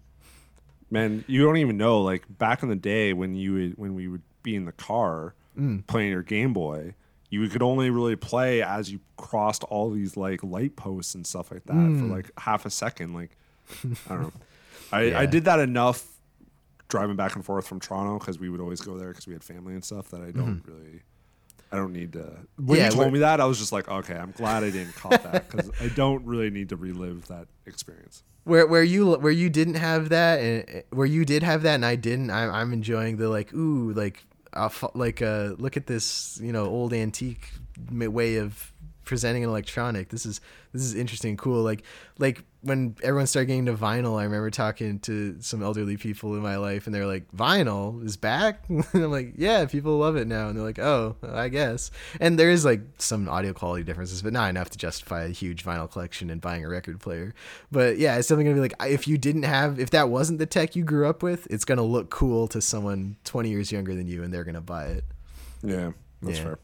[0.91, 2.01] Man, you don't even know.
[2.01, 5.33] Like back in the day when you would, when we would be in the car
[5.57, 5.85] Mm.
[5.87, 6.93] playing your Game Boy,
[7.29, 11.51] you could only really play as you crossed all these like light posts and stuff
[11.51, 11.99] like that Mm.
[11.99, 13.13] for like half a second.
[13.13, 13.35] Like
[14.09, 14.31] I don't know.
[14.91, 15.19] I, Yeah.
[15.19, 16.05] I did that enough
[16.87, 19.43] driving back and forth from Toronto because we would always go there because we had
[19.43, 21.01] family and stuff that I don't really.
[21.71, 22.31] I don't need to.
[22.57, 22.79] When.
[22.79, 25.21] Yeah, you told me that, I was just like, okay, I'm glad I didn't caught
[25.23, 28.23] that because I don't really need to relive that experience.
[28.43, 31.85] where where you where you didn't have that and where you did have that and
[31.85, 34.23] I didn't I'm I'm enjoying the like ooh like
[34.55, 37.51] f- like uh look at this you know old antique
[37.91, 38.71] way of
[39.09, 40.39] presenting an electronic this is
[40.71, 41.81] this is interesting cool like
[42.19, 46.41] like when everyone started getting to vinyl I remember talking to some elderly people in
[46.41, 50.47] my life and they're like vinyl is back I'm like yeah people love it now
[50.49, 51.89] and they're like oh I guess
[52.19, 55.63] and there is like some audio quality differences but not enough to justify a huge
[55.65, 57.33] vinyl collection and buying a record player
[57.71, 60.45] but yeah it's definitely gonna be like if you didn't have if that wasn't the
[60.45, 64.05] tech you grew up with it's gonna look cool to someone 20 years younger than
[64.07, 65.03] you and they're gonna buy it
[65.63, 66.43] Yeah, that's Yeah.
[66.43, 66.59] fair.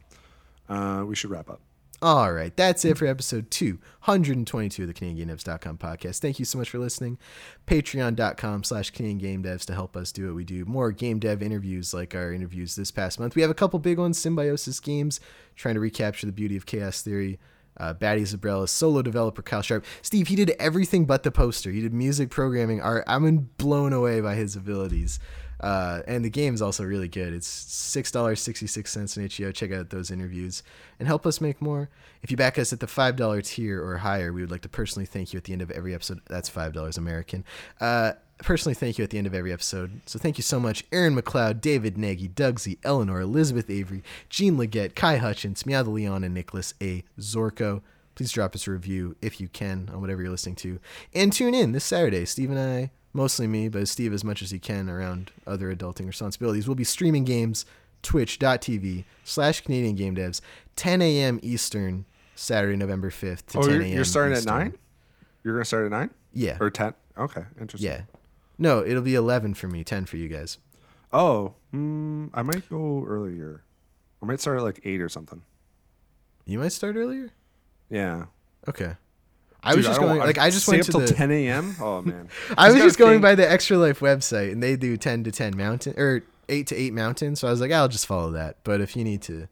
[0.67, 1.61] Uh, we should wrap up.
[2.05, 6.19] All right, that's it for episode 222 of the CanadianGameDevs.com podcast.
[6.19, 7.17] Thank you so much for listening.
[7.65, 10.65] Patreon.com slash Canadian Game Devs to help us do what we do.
[10.65, 13.35] More game dev interviews like our interviews this past month.
[13.35, 15.19] We have a couple big ones Symbiosis Games,
[15.55, 17.39] trying to recapture the beauty of Chaos Theory.
[17.77, 19.83] Uh, Batty Zabrella, solo developer Kyle Sharp.
[20.03, 21.71] Steve, he did everything but the poster.
[21.71, 23.03] He did music, programming, art.
[23.07, 25.19] I'm blown away by his abilities.
[25.59, 27.33] Uh, and the game is also really good.
[27.33, 29.51] It's six dollars sixty six cents in HEO.
[29.51, 30.63] Check out those interviews
[30.99, 31.89] and help us make more.
[32.21, 34.69] If you back us at the five dollar tier or higher, we would like to
[34.69, 36.21] personally thank you at the end of every episode.
[36.27, 37.43] That's five dollars American.
[37.79, 40.01] Uh, personally thank you at the end of every episode.
[40.05, 44.57] So thank you so much, Aaron McLeod, David Nagy, Doug Z, Eleanor, Elizabeth Avery, Jean
[44.57, 47.03] Leggett, Kai Hutchins, Miada Leon, and Nicholas A.
[47.19, 47.81] Zorko.
[48.15, 50.79] Please drop us a review if you can on whatever you're listening to.
[51.13, 52.25] And tune in this Saturday.
[52.25, 56.05] Steve and I, mostly me, but Steve as much as he can around other adulting
[56.07, 57.65] responsibilities, We'll be streaming games
[58.03, 60.41] twitch.tv slash Canadian Game Devs,
[60.75, 61.39] 10 a.m.
[61.41, 62.05] Eastern,
[62.35, 63.93] Saturday, November 5th to Oh, 10 you're, a.m.
[63.95, 64.53] you're starting Eastern.
[64.53, 64.73] at nine.
[65.43, 66.57] You're gonna start at nine Yeah.
[66.59, 66.93] or ten?
[67.17, 67.89] Okay, interesting.
[67.91, 68.01] Yeah.
[68.57, 70.57] No, it'll be 11 for me, 10 for you guys.
[71.13, 73.63] Oh, mm, I might go earlier.
[74.21, 75.41] I might start at like eight or something.
[76.45, 77.29] You might start earlier?
[77.89, 78.25] Yeah.
[78.67, 78.95] Okay.
[79.65, 81.31] I Dude, was just don't going like I just went up to till the 10
[81.31, 81.75] a.m.
[81.81, 82.29] Oh man.
[82.57, 85.31] I was just going think- by the Extra Life website and they do 10 to
[85.31, 88.57] 10 mountain or 8 to 8 mountain, so I was like I'll just follow that.
[88.63, 89.47] But if you need to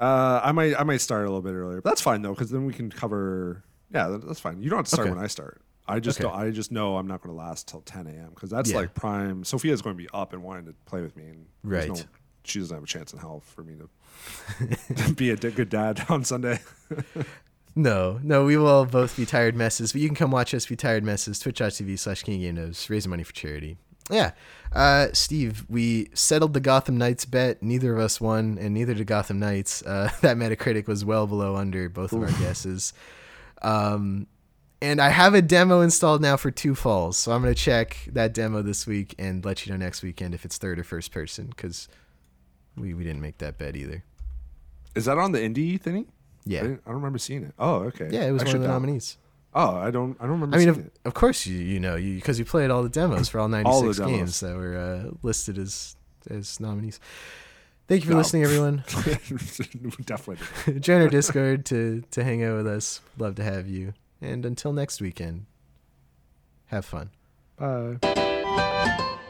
[0.00, 1.80] Uh, I might I might start a little bit earlier.
[1.80, 3.62] But that's fine though, because then we can cover.
[3.92, 4.62] Yeah, that- that's fine.
[4.62, 5.14] You don't have to start Okay.
[5.14, 5.60] when I start.
[5.86, 6.28] I just Okay.
[6.28, 8.30] don't, I just know I'm not going to last till 10 a.m.
[8.34, 8.78] because that's Yeah.
[8.78, 9.44] like prime.
[9.44, 11.88] Sophia's going to be up and wanting to play with me, and Right.
[11.88, 11.96] no,
[12.44, 16.24] she doesn't have a chance in hell for me to be a good dad on
[16.24, 16.60] Sunday.
[17.76, 20.66] No, no, we will all both be tired messes, but you can come watch us
[20.66, 23.78] be tired messes, twitch.tv slash King Game raising money for charity.
[24.10, 24.32] Yeah.
[24.72, 27.62] Uh, Steve, we settled the Gotham Knights bet.
[27.62, 29.82] Neither of us won, and neither did Gotham Knights.
[29.82, 32.92] Uh, that Metacritic was well below under both of our guesses.
[33.62, 34.26] Um,
[34.82, 38.34] And I have a demo installed now for Two Falls, so I'm gonna check that
[38.34, 41.46] demo this week and let you know next weekend if it's third or first person,
[41.46, 41.88] because
[42.76, 44.04] we, we didn't make that bet either.
[44.94, 46.06] Is that on the indie thingy?
[46.46, 47.54] I, Yeah, didn't- I don't remember seeing it.
[47.58, 48.08] Oh, okay.
[48.10, 49.16] yeah, it was I one should of the down- nominees.
[49.56, 50.16] Oh, I don't.
[50.18, 50.56] I don't remember.
[50.56, 50.98] I mean, seeing of, it.
[51.04, 53.74] of course you you know you because you played all the demos for all 96
[53.74, 54.10] All the demos.
[54.18, 55.94] games that were uh, listed as
[56.28, 56.98] as nominees.
[57.86, 58.18] Thank you for No.
[58.18, 58.82] listening, everyone.
[59.84, 60.80] We Definitely.
[60.80, 63.00] Join our Discord to to hang out with us.
[63.16, 63.94] Love to have you.
[64.20, 65.46] And until next weekend,
[66.66, 67.10] have fun.
[67.56, 69.20] Bye.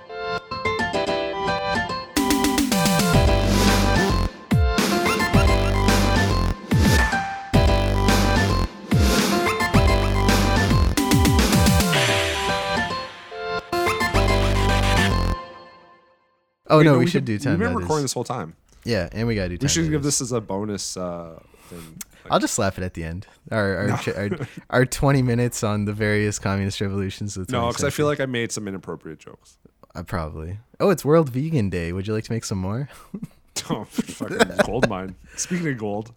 [16.75, 17.53] Oh Wait, no, we, did- should do time.
[17.59, 18.55] We've been recording Is- this whole time.
[18.85, 19.57] Yeah, and we gotta do.
[19.59, 22.03] Time We should give this as a bonus uh, thing.
[22.31, 23.27] I'll just slap it at the end.
[23.51, 24.31] Our our, ch- our
[24.70, 27.37] our twenty minutes on the various communist revolutions.
[27.37, 29.57] Of No, because I feel like I made some inappropriate jokes.
[29.95, 30.59] I probably.
[30.81, 31.93] Oh, it's World Vegan Day.
[31.93, 32.89] Would you like to make some more?
[33.70, 35.14] Oh, fucking gold mine.
[35.37, 36.11] Speaking of gold,